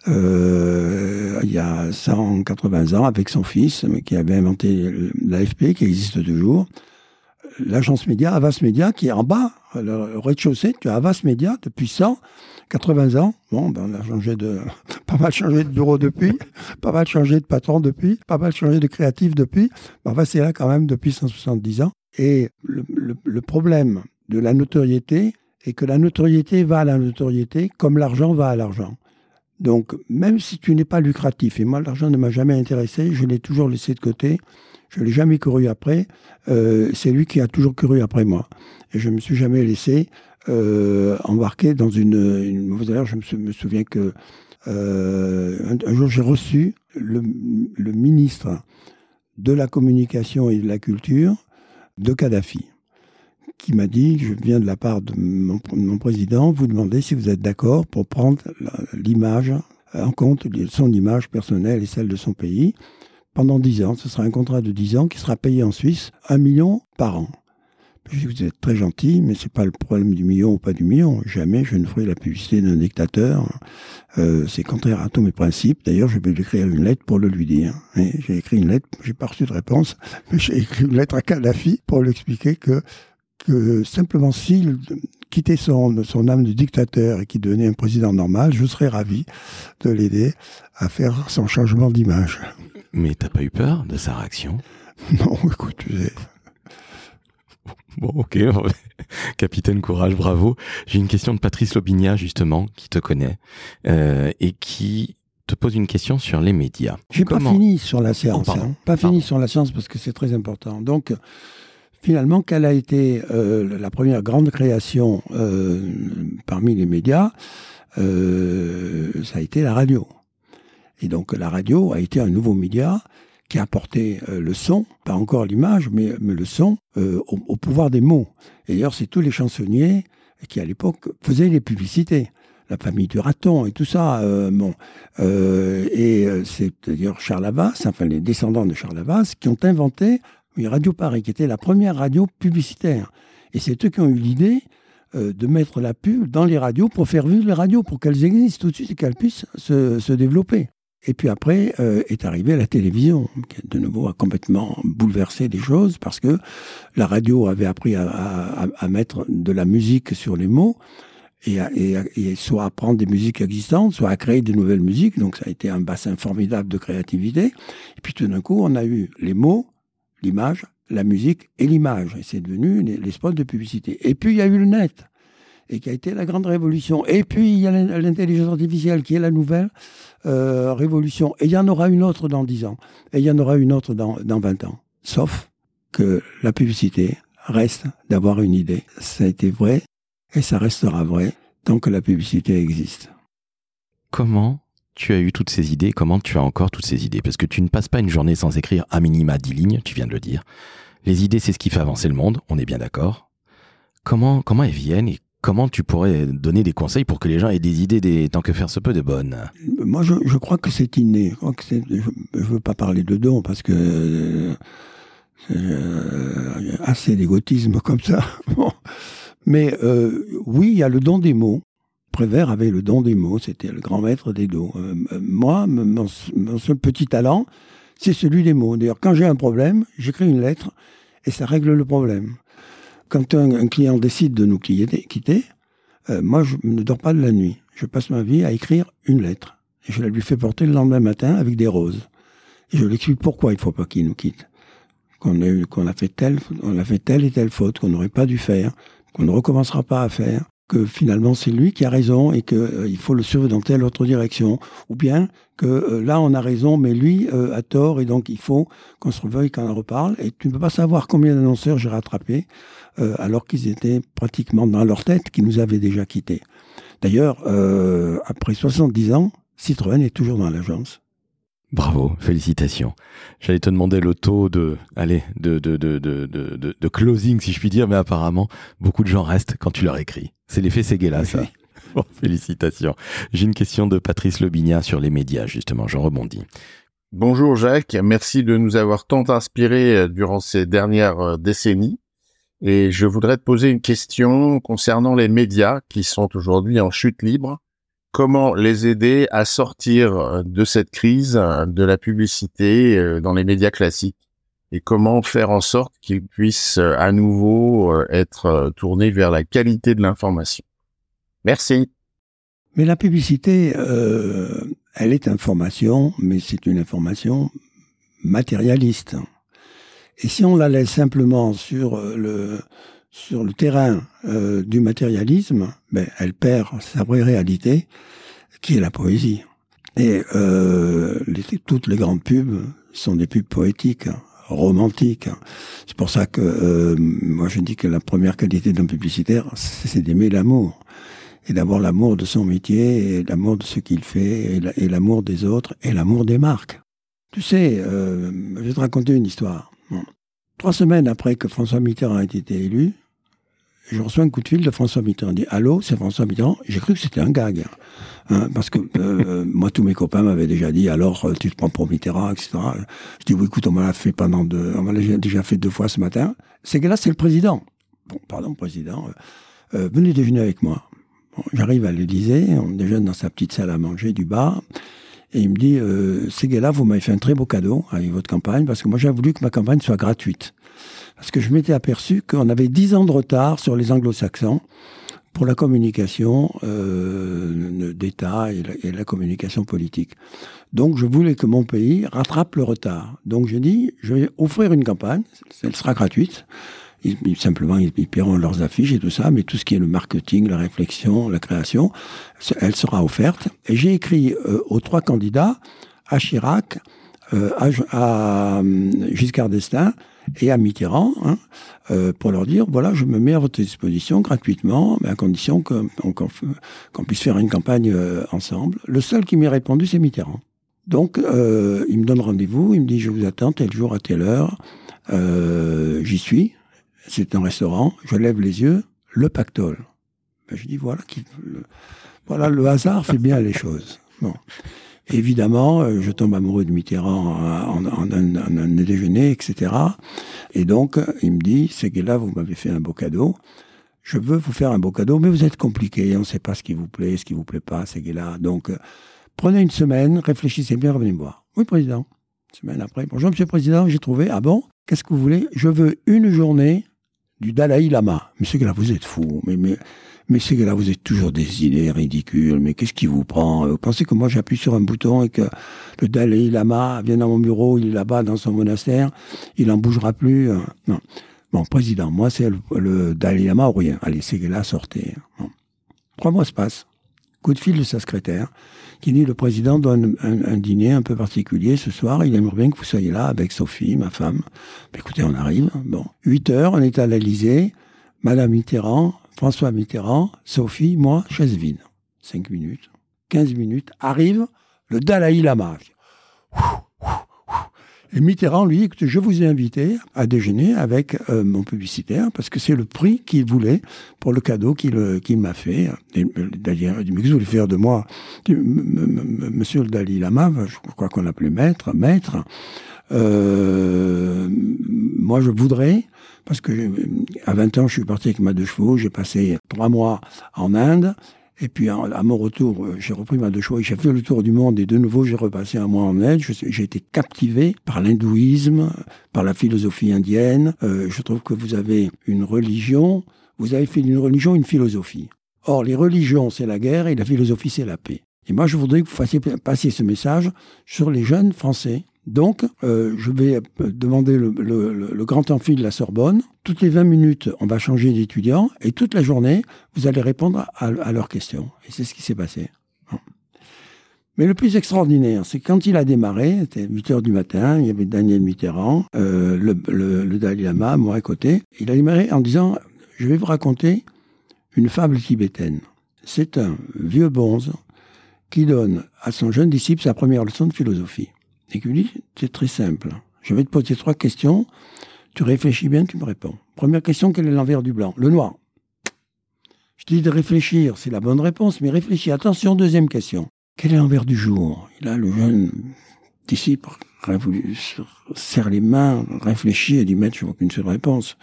[0.08, 4.92] Euh, il y a 180 ans, avec son fils, qui avait inventé
[5.22, 6.68] l'AFP, qui existe toujours.
[7.60, 11.88] L'agence média, Avas Média, qui est en bas, le rez-de-chaussée, tu as Avas Média depuis
[11.90, 13.34] 180 ans.
[13.52, 14.60] Bon, ben on a changé de,
[15.10, 16.38] pas mal changé de bureau depuis,
[16.82, 19.70] pas mal changé de patron depuis, pas mal changé de créatif depuis.
[20.06, 21.92] Ben, enfin, c'est là quand même depuis 170 ans.
[22.18, 25.34] Et le, problème de la notoriété
[25.66, 28.98] est que la notoriété va à la notoriété comme l'argent va à l'argent.
[29.60, 33.26] Donc, même si tu n'es pas lucratif, et moi l'argent ne m'a jamais intéressé, je
[33.26, 34.40] l'ai toujours laissé de côté,
[34.90, 36.08] je ne l'ai jamais couru après,
[36.48, 38.48] euh, c'est lui qui a toujours couru après moi.
[38.94, 40.08] Et je ne me suis jamais laissé
[40.48, 43.06] euh, embarquer dans une, une mauvaise erreur.
[43.06, 44.14] Je me, souviens que
[44.68, 48.62] euh, un, jour j'ai reçu le, ministre
[49.38, 51.36] de la communication et de la culture
[51.98, 52.66] de Kadhafi
[53.58, 57.14] qui m'a dit, je viens de la part de mon, mon président, vous demander si
[57.14, 58.42] vous êtes d'accord pour prendre
[58.94, 59.54] l'image
[59.94, 62.74] en compte, son image personnelle et celle de son pays,
[63.34, 63.96] pendant 10 ans.
[63.96, 67.18] Ce sera un contrat de 10 ans qui sera payé en Suisse un million par
[67.18, 67.28] an.
[68.12, 70.74] Je dis, vous êtes très gentil, mais c'est pas le problème du million ou pas
[70.74, 71.22] du million.
[71.26, 73.60] Jamais je ne ferai la publicité d'un dictateur.
[74.18, 75.82] Euh, c'est contraire à tous mes principes.
[75.86, 77.76] D'ailleurs, je vais lui écrire une lettre pour le lui dire.
[77.96, 79.96] J'ai écrit une lettre, j'ai pas reçu de réponse,
[80.32, 82.82] mais j'ai écrit une lettre à Kadhafi pour lui expliquer que
[83.46, 84.78] que simplement s'il
[85.30, 89.26] quittait son, son âme de dictateur et qu'il devenait un président normal, je serais ravi
[89.82, 90.34] de l'aider
[90.76, 92.42] à faire son changement d'image.
[92.92, 94.58] Mais t'as pas eu peur de sa réaction?
[95.18, 96.12] Non, écoute, tu sais.
[97.98, 98.38] Bon, ok.
[99.38, 100.56] Capitaine Courage, bravo.
[100.86, 103.38] J'ai une question de Patrice Lobinia, justement, qui te connaît,
[103.88, 105.16] euh, et qui
[105.48, 106.98] te pose une question sur les médias.
[107.12, 108.48] J'ai pas fini sur la science.
[108.50, 108.76] Oh, hein.
[108.86, 109.10] Pas pardon.
[109.10, 110.82] fini sur la science parce que c'est très important.
[110.82, 111.12] Donc,
[112.02, 115.90] finalement, quelle a été euh, la première grande création euh,
[116.46, 117.32] parmi les médias
[117.96, 120.08] Ça a été la radio.
[121.02, 123.02] Et donc la radio a été un nouveau média
[123.50, 127.90] qui a apporté euh, le son, pas encore l'image, mais, le son euh, au, pouvoir
[127.90, 128.28] des mots.
[128.68, 130.06] Et d'ailleurs, c'est tous les chansonniers
[130.48, 132.32] qui, à l'époque, faisaient les publicités.
[132.70, 134.20] La famille du raton et tout ça.
[134.20, 134.76] Euh, bon,
[135.18, 140.22] et c'est d'ailleurs Charles Havas, enfin les descendants de Charles Havas, qui ont inventé
[140.56, 143.12] Radio Paris, qui était la première radio publicitaire.
[143.54, 144.62] Et c'est eux qui ont eu l'idée
[145.16, 148.68] de mettre la pub dans les radios pour faire vivre les radios, pour qu'elles existent
[148.68, 150.70] tout de suite et qu'elles puissent se, se développer.
[151.06, 155.60] Et puis après euh, est arrivée la télévision, qui de nouveau a complètement bouleversé les
[155.60, 156.38] choses parce que
[156.96, 160.78] la radio avait appris à, mettre de la musique sur les mots
[161.46, 165.18] et, soit à prendre des musiques existantes, soit à créer de nouvelles musiques.
[165.18, 167.46] Donc ça a été un bassin formidable de créativité.
[167.98, 169.68] Et puis tout d'un coup, on a eu les mots,
[170.22, 172.18] l'image, la musique et l'image.
[172.20, 173.98] Et c'est devenu les, les spots de publicité.
[174.10, 175.06] Et puis il y a eu le net
[175.70, 177.06] et qui a été la grande révolution.
[177.06, 179.70] Et puis, il y a l'intelligence artificielle qui est la nouvelle
[180.26, 181.36] euh, révolution.
[181.40, 182.78] Et il y en aura une autre dans 10 ans.
[183.14, 184.80] Et il y en aura une autre dans, dans 20 ans.
[185.04, 185.50] Sauf
[185.92, 188.84] que la publicité reste d'avoir une idée.
[188.98, 189.84] Ça a été vrai
[190.34, 193.12] et ça restera vrai tant que la publicité existe.
[194.12, 194.60] Comment
[194.96, 195.92] tu as eu toutes ces idées?
[195.92, 197.22] Comment tu as encore toutes ces idées?
[197.22, 199.94] Parce que tu ne passes pas une journée sans écrire à minima 10 lignes, tu
[199.96, 200.44] viens de le dire.
[201.06, 203.30] Les idées, c'est ce qui fait avancer le monde, on est bien d'accord.
[204.04, 205.08] Comment, comment elles viennent
[205.42, 208.52] Comment tu pourrais donner des conseils pour que les gens aient des idées, tant que
[208.52, 209.38] faire se peut, de bonnes?
[209.78, 211.34] Moi, je, crois que c'est inné.
[211.70, 214.54] Je ne veux pas parler de don parce que euh,
[215.52, 218.26] euh assez d'égotisme comme ça.
[219.46, 221.62] Mais euh, oui, il y a le don des mots.
[222.12, 224.48] Prévert avait le don des mots, c'était le grand maître des.
[224.54, 227.46] Euh, moi, mon, seul petit talent,
[227.98, 228.76] c'est celui des mots.
[228.76, 230.72] D'ailleurs, quand j'ai un problème, j'écris une lettre
[231.26, 232.36] et ça règle le problème
[233.10, 235.44] quand un, client décide de nous quitter,
[236.10, 237.58] euh, moi, je ne dors pas de la nuit.
[237.76, 239.58] Je passe ma vie à écrire une lettre.
[239.88, 242.08] Et je la lui fais porter le lendemain matin avec des roses.
[242.72, 244.48] Et je lui explique pourquoi il ne faut pas qu'il nous quitte.
[245.20, 248.72] Qu'on a, fait telle, a fait telle et telle faute qu'on n'aurait pas dû faire,
[249.12, 252.58] qu'on ne recommencera pas à faire, que finalement c'est lui qui a raison et qu'il
[252.58, 256.40] euh, faut le suivre dans telle autre direction, ou bien que euh, là on a
[256.40, 258.70] raison mais lui a tort et donc il faut
[259.00, 260.16] qu'on se reveuille, qu'on en reparle.
[260.20, 262.48] Et tu ne peux pas savoir combien d'annonceurs j'ai rattrapé
[263.00, 266.42] euh, alors qu'ils étaient pratiquement dans leur tête, qui nous avaient déjà quittés.
[267.02, 271.02] D'ailleurs, euh, après 70 ans, Citroën est toujours dans l'agence.
[271.72, 272.94] Bravo, félicitations.
[273.40, 277.70] J'allais te demander le taux de, allez, de, de, de, de, closing, si je puis
[277.70, 278.48] dire, mais apparemment,
[278.82, 280.34] beaucoup de gens restent quand tu leur écris.
[280.48, 281.44] C'est l'effet Seguela, ça.
[281.96, 282.96] Bon, félicitations.
[283.34, 286.44] J'ai une question de Patrice Lobignat sur les médias, justement, j'en rebondis.
[287.12, 291.98] Bonjour Jacques, merci de nous avoir tant inspirés euh, durant ces dernières décennies.
[292.62, 297.24] Et je voudrais te poser une question concernant les médias qui sont aujourd'hui en chute
[297.24, 297.60] libre.
[298.12, 303.34] Comment les aider à sortir euh, de cette crise euh, de la publicité euh, dans
[303.34, 304.18] les médias classiques?
[304.72, 310.02] Et comment faire en sorte qu'ils puissent à nouveau être tournés vers la qualité de
[310.04, 310.64] l'information?
[311.44, 311.90] Merci.
[312.76, 313.74] Mais la publicité,
[314.94, 317.50] elle est information, mais c'est une information
[318.24, 319.16] matérialiste.
[320.22, 322.60] Et si on la laisse simplement sur euh, le,
[323.10, 327.88] sur le terrain euh, du matérialisme, ben, elle perd sa vraie réalité,
[328.62, 329.44] qui est la poésie.
[329.96, 331.20] Et euh,
[331.66, 334.10] toutes les grandes pubs sont des pubs poétiques,
[334.48, 335.30] romantiques.
[335.88, 340.30] C'est pour ça que moi je dis que la première qualité d'un publicitaire, c'est d'aimer
[340.30, 340.80] l'amour.
[341.48, 345.74] Et d'avoir l'amour de son métier, l'amour de ce qu'il fait, et l'amour des autres,
[345.82, 346.80] et l'amour des marques.
[347.32, 349.72] Tu sais, je vais te raconter une histoire.
[350.58, 352.94] Trois semaines après que François Mitterrand ait été élu,
[353.92, 355.32] je reçois un coup de fil de François Mitterrand.
[355.32, 357.66] Il dit Allô, c'est François Mitterrand J'ai cru que c'était un gag.
[358.30, 361.56] Hein, parce que euh, moi, tous mes copains m'avaient déjà dit Alors, euh, tu te
[361.56, 362.50] prends pour Mitterrand, etc.
[363.20, 364.74] Je dis Oui, écoute, on m'a fait pendant deux.
[364.78, 366.36] On m'a déjà fait deux fois ce matin.
[366.64, 367.64] C'est que là c'est le président.
[368.08, 369.08] Bon, pardon, président.
[369.74, 370.90] Euh, venez déjeuner avec moi.
[371.54, 374.62] J'arrive à l'Élysée, on déjeune dans sa petite salle à manger du bar.
[375.34, 376.28] Et il me dit, euh,
[376.60, 379.10] là vous m'avez fait un très beau cadeau avec votre campagne, parce que moi j'ai
[379.10, 380.54] voulu que ma campagne soit gratuite.
[381.16, 384.62] Parce que je m'étais aperçu qu'on avait dix ans de retard sur les anglo-saxons
[385.34, 390.12] pour la communication euh, d'État et, et, la communication politique.
[390.74, 393.18] Donc je voulais que mon pays rattrape le retard.
[393.26, 395.22] Donc j'ai dit, je vais offrir une campagne,
[395.64, 396.46] elle sera gratuite,
[397.04, 399.88] ils, simplement, ils, paieront leurs affiches et tout ça, mais tout ce qui est le
[399.88, 401.92] marketing, la réflexion, la création,
[402.60, 403.48] elle sera offerte.
[403.68, 405.60] Et j'ai écrit euh, aux trois candidats,
[406.08, 406.80] à Chirac,
[407.34, 407.52] euh,
[407.92, 409.94] à, euh, Giscard d'Estaing
[410.42, 411.38] et à Mitterrand, hein,
[412.20, 417.04] pour leur dire, voilà, je me mets à votre disposition gratuitement, mais à condition qu'on
[417.04, 417.92] puisse faire une campagne
[418.32, 418.78] ensemble.
[418.86, 420.40] Le seul qui m'ait répondu, c'est Mitterrand.
[420.86, 424.22] Donc, il me donne rendez-vous, il me dit, je vous attends tel jour à telle
[424.22, 424.60] heure.
[425.12, 426.54] J'y suis
[427.10, 429.80] c'est un restaurant, je lève les yeux, le pactole.
[430.50, 431.02] Ben, je dis, voilà,
[431.44, 431.64] le,
[432.28, 434.00] voilà, le hasard fait bien les choses.
[434.22, 434.34] Bon.
[435.12, 437.36] Évidemment, euh, je tombe amoureux de Mitterrand
[437.68, 439.74] en, un, déjeuner, etc.
[440.54, 443.36] Et donc, il me dit, c'est que là, vous m'avez fait un beau cadeau.
[444.04, 446.16] Je veux vous faire un beau cadeau, mais vous êtes compliqué.
[446.16, 448.38] On ne sait pas ce qui vous plaît, ce qui vous plaît pas, c'est là.
[448.38, 448.72] Donc,
[449.40, 451.46] Prenez une semaine, réfléchissez bien, revenez me voir.
[451.56, 452.06] Oui, président.
[452.52, 453.06] Semaine après.
[453.06, 454.30] Bonjour, monsieur le président, j'ai trouvé.
[454.30, 454.64] Ah bon?
[454.86, 455.48] Qu'est-ce que vous voulez?
[455.56, 456.84] Je veux une journée
[457.40, 458.32] du Dalai Lama.
[458.40, 459.42] Mais c'est que là, vous êtes fou.
[459.46, 459.78] Mais, mais,
[460.28, 462.60] mais c'est que là, vous êtes toujours des idées ridicules.
[462.60, 465.44] Mais qu'est-ce qui vous prend Vous pensez que moi, j'appuie sur un bouton et que
[466.02, 469.12] le Dalai Lama vient dans mon bureau, il est là-bas dans son monastère,
[469.58, 470.50] il n'en bougera plus
[470.88, 471.00] Non.
[471.52, 473.98] Bon, président, moi, c'est le, Dalai Lama ou rien.
[474.02, 475.16] Allez, c'est que là, sortez.
[476.18, 476.86] Trois mois se passent.
[477.42, 478.52] Coup de fil de sa secrétaire
[479.02, 482.70] qui dit le président donne un, dîner un peu particulier ce soir, il aimerait bien
[482.70, 484.42] que vous soyez là avec Sophie, ma femme.
[484.94, 485.70] écoutez, on arrive.
[485.86, 487.74] Bon, 8 heures, on est à l'Elysée,
[488.24, 491.80] Madame Mitterrand, François Mitterrand, Sophie, moi, chaise vide.
[492.22, 492.90] 5 minutes,
[493.30, 494.48] 15 minutes, arrive
[494.88, 495.78] le Dalai Lama.
[498.12, 502.50] Et Mitterrand, lui, écoute, je vous ai invité à déjeuner avec euh, mon publicitaire parce
[502.50, 503.82] que c'est le prix qu'il voulait
[504.20, 505.92] pour le cadeau qu'il euh, m'a fait.
[506.58, 508.08] D'ailleurs, il dit, mais que vous voulez faire de moi?
[508.48, 512.38] Monsieur le Dalai Lama, je crois qu'on l'appelait maître, maître.
[513.12, 516.04] Euh, moi, je voudrais,
[516.46, 516.72] parce que
[517.46, 520.20] à 20 ans, je suis parti avec ma deux chevaux, j'ai passé trois mois
[520.56, 521.16] en Inde,
[521.62, 524.44] et puis à mon retour, euh, j'ai repris ma deux choix, j'ai fait le tour
[524.44, 526.40] du monde et de nouveau j'ai repassé un mois en Inde.
[526.42, 528.92] J'ai été captivé par l'hindouisme,
[529.34, 530.74] par la philosophie indienne.
[530.84, 533.24] Euh, je trouve que vous avez une religion,
[533.58, 535.30] vous avez fait d'une religion une philosophie.
[535.66, 538.22] Or, les religions, c'est la guerre et la philosophie, c'est la paix.
[538.48, 540.52] Et moi, je voudrais que vous fassiez passer ce message
[540.86, 545.90] sur les jeunes Français donc, euh, je vais euh, demander le, grand amphi de la
[545.90, 546.44] Sorbonne.
[546.64, 549.64] Toutes les 20 minutes, on va changer d'étudiant et toute la journée,
[549.96, 551.72] vous allez répondre à, leurs questions.
[551.88, 552.70] Et c'est ce qui s'est passé.
[554.38, 557.88] Mais le plus extraordinaire, c'est quand il a démarré, c'était 8 heures du matin, il
[557.88, 561.64] y avait Daniel Mitterrand, euh, le, Dalai Lama, moi à côté.
[561.80, 562.78] Il a démarré en disant
[563.18, 564.06] Je vais vous raconter
[564.76, 565.80] une fable tibétaine.
[566.24, 567.74] C'est un vieux bonze
[568.52, 571.30] qui donne à son jeune disciple sa première leçon de philosophie.
[571.72, 573.10] Dit, c'est très simple.
[573.42, 574.66] Je vais te poser trois questions.
[575.36, 576.58] Tu réfléchis bien, tu me réponds.
[576.76, 578.14] Première question, quel est l'envers du blanc?
[578.18, 578.56] Le noir.
[579.98, 582.32] Je dis de réfléchir, c'est la bonne réponse, mais réfléchis.
[582.32, 583.48] Attention, deuxième question.
[583.78, 584.90] Quel est l'envers du jour?
[585.00, 585.72] Et là, le jeune
[586.48, 586.90] disciple
[588.34, 591.38] serre les mains, réfléchit et dit, maître, je vois qu'une seule réponse.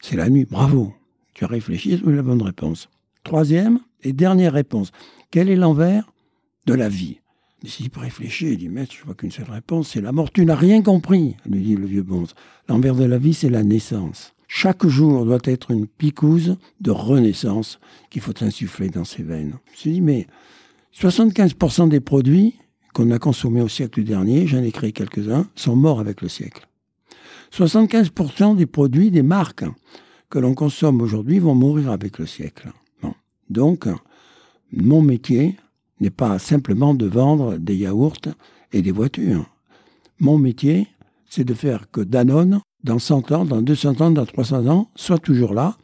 [0.00, 0.46] C'est la nuit.
[0.46, 0.94] Bravo.
[1.34, 2.88] Tu as réfléchi, c'est la bonne réponse.
[3.22, 4.90] Troisième et dernière réponse.
[5.30, 6.10] Quel est l'envers
[6.66, 7.20] de la vie?
[7.62, 10.30] Il réfléchit, il dit, maître, je vois qu'une seule réponse, c'est la mort.
[10.30, 12.34] Tu n'as rien compris, lui dit le vieux bonze.
[12.68, 14.34] L'envers de la vie, c'est la naissance.
[14.46, 19.58] Chaque jour doit être une picouse de renaissance qu'il faut insuffler dans ses veines.
[19.76, 20.26] Je me dit, mais
[20.94, 22.54] 75% des produits
[22.94, 26.66] qu'on a consommés au siècle dernier, j'en ai créé quelques-uns, sont morts avec le siècle.
[27.52, 29.64] 75% des produits, des marques
[30.30, 32.70] que l'on consomme aujourd'hui vont mourir avec le siècle.
[33.50, 33.86] Donc,
[34.72, 35.56] mon métier,
[36.00, 38.28] n'est pas simplement de vendre des yaourts
[38.72, 39.46] et des voitures.
[40.20, 40.88] Mon métier,
[41.28, 45.18] c'est de faire que Danone, dans 100 ans, dans 200 ans, dans 300 ans, soit
[45.18, 45.76] toujours là,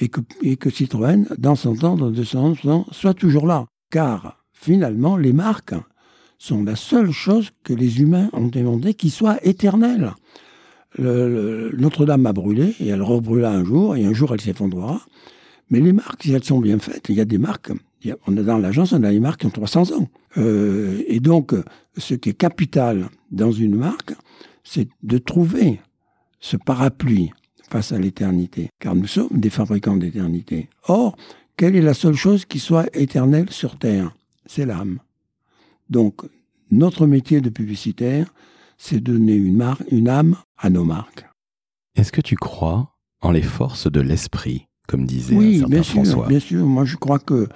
[0.00, 3.66] et que, et que Citroën, dans 100 ans, dans 200 ans, soit toujours là.
[3.90, 5.74] Car, finalement, les marques
[6.38, 10.12] sont la seule chose que les humains ont demandé qui soit éternelle.
[10.98, 15.00] Notre-Dame a brûlé, et elle rebrûla un jour, et un jour elle s'effondrera.
[15.70, 17.72] Mais les marques, si elles sont bien faites, il y a des marques
[18.26, 20.08] on a dans l'agence, on a des marques qui ont 300 ans.
[20.38, 21.54] Euh, et donc,
[21.96, 24.14] ce qui est capital dans une marque,
[24.64, 25.80] c'est de trouver
[26.40, 27.32] ce parapluie
[27.70, 30.68] face à l'éternité, car nous sommes des fabricants d'éternité.
[30.88, 31.16] Or,
[31.56, 34.14] quelle est la seule chose qui soit éternelle sur Terre?
[34.46, 34.98] C'est l'âme.
[35.88, 36.22] Donc,
[36.70, 38.32] notre métier de publicitaire,
[38.78, 41.26] c'est donner une, marque, une âme à nos marques.
[41.94, 45.82] Est-ce que tu crois en les forces de l'esprit, comme disait oui, un certain bien
[45.82, 46.12] François?
[46.14, 46.66] sûr, bien sûr.
[46.66, 47.48] Moi, je crois que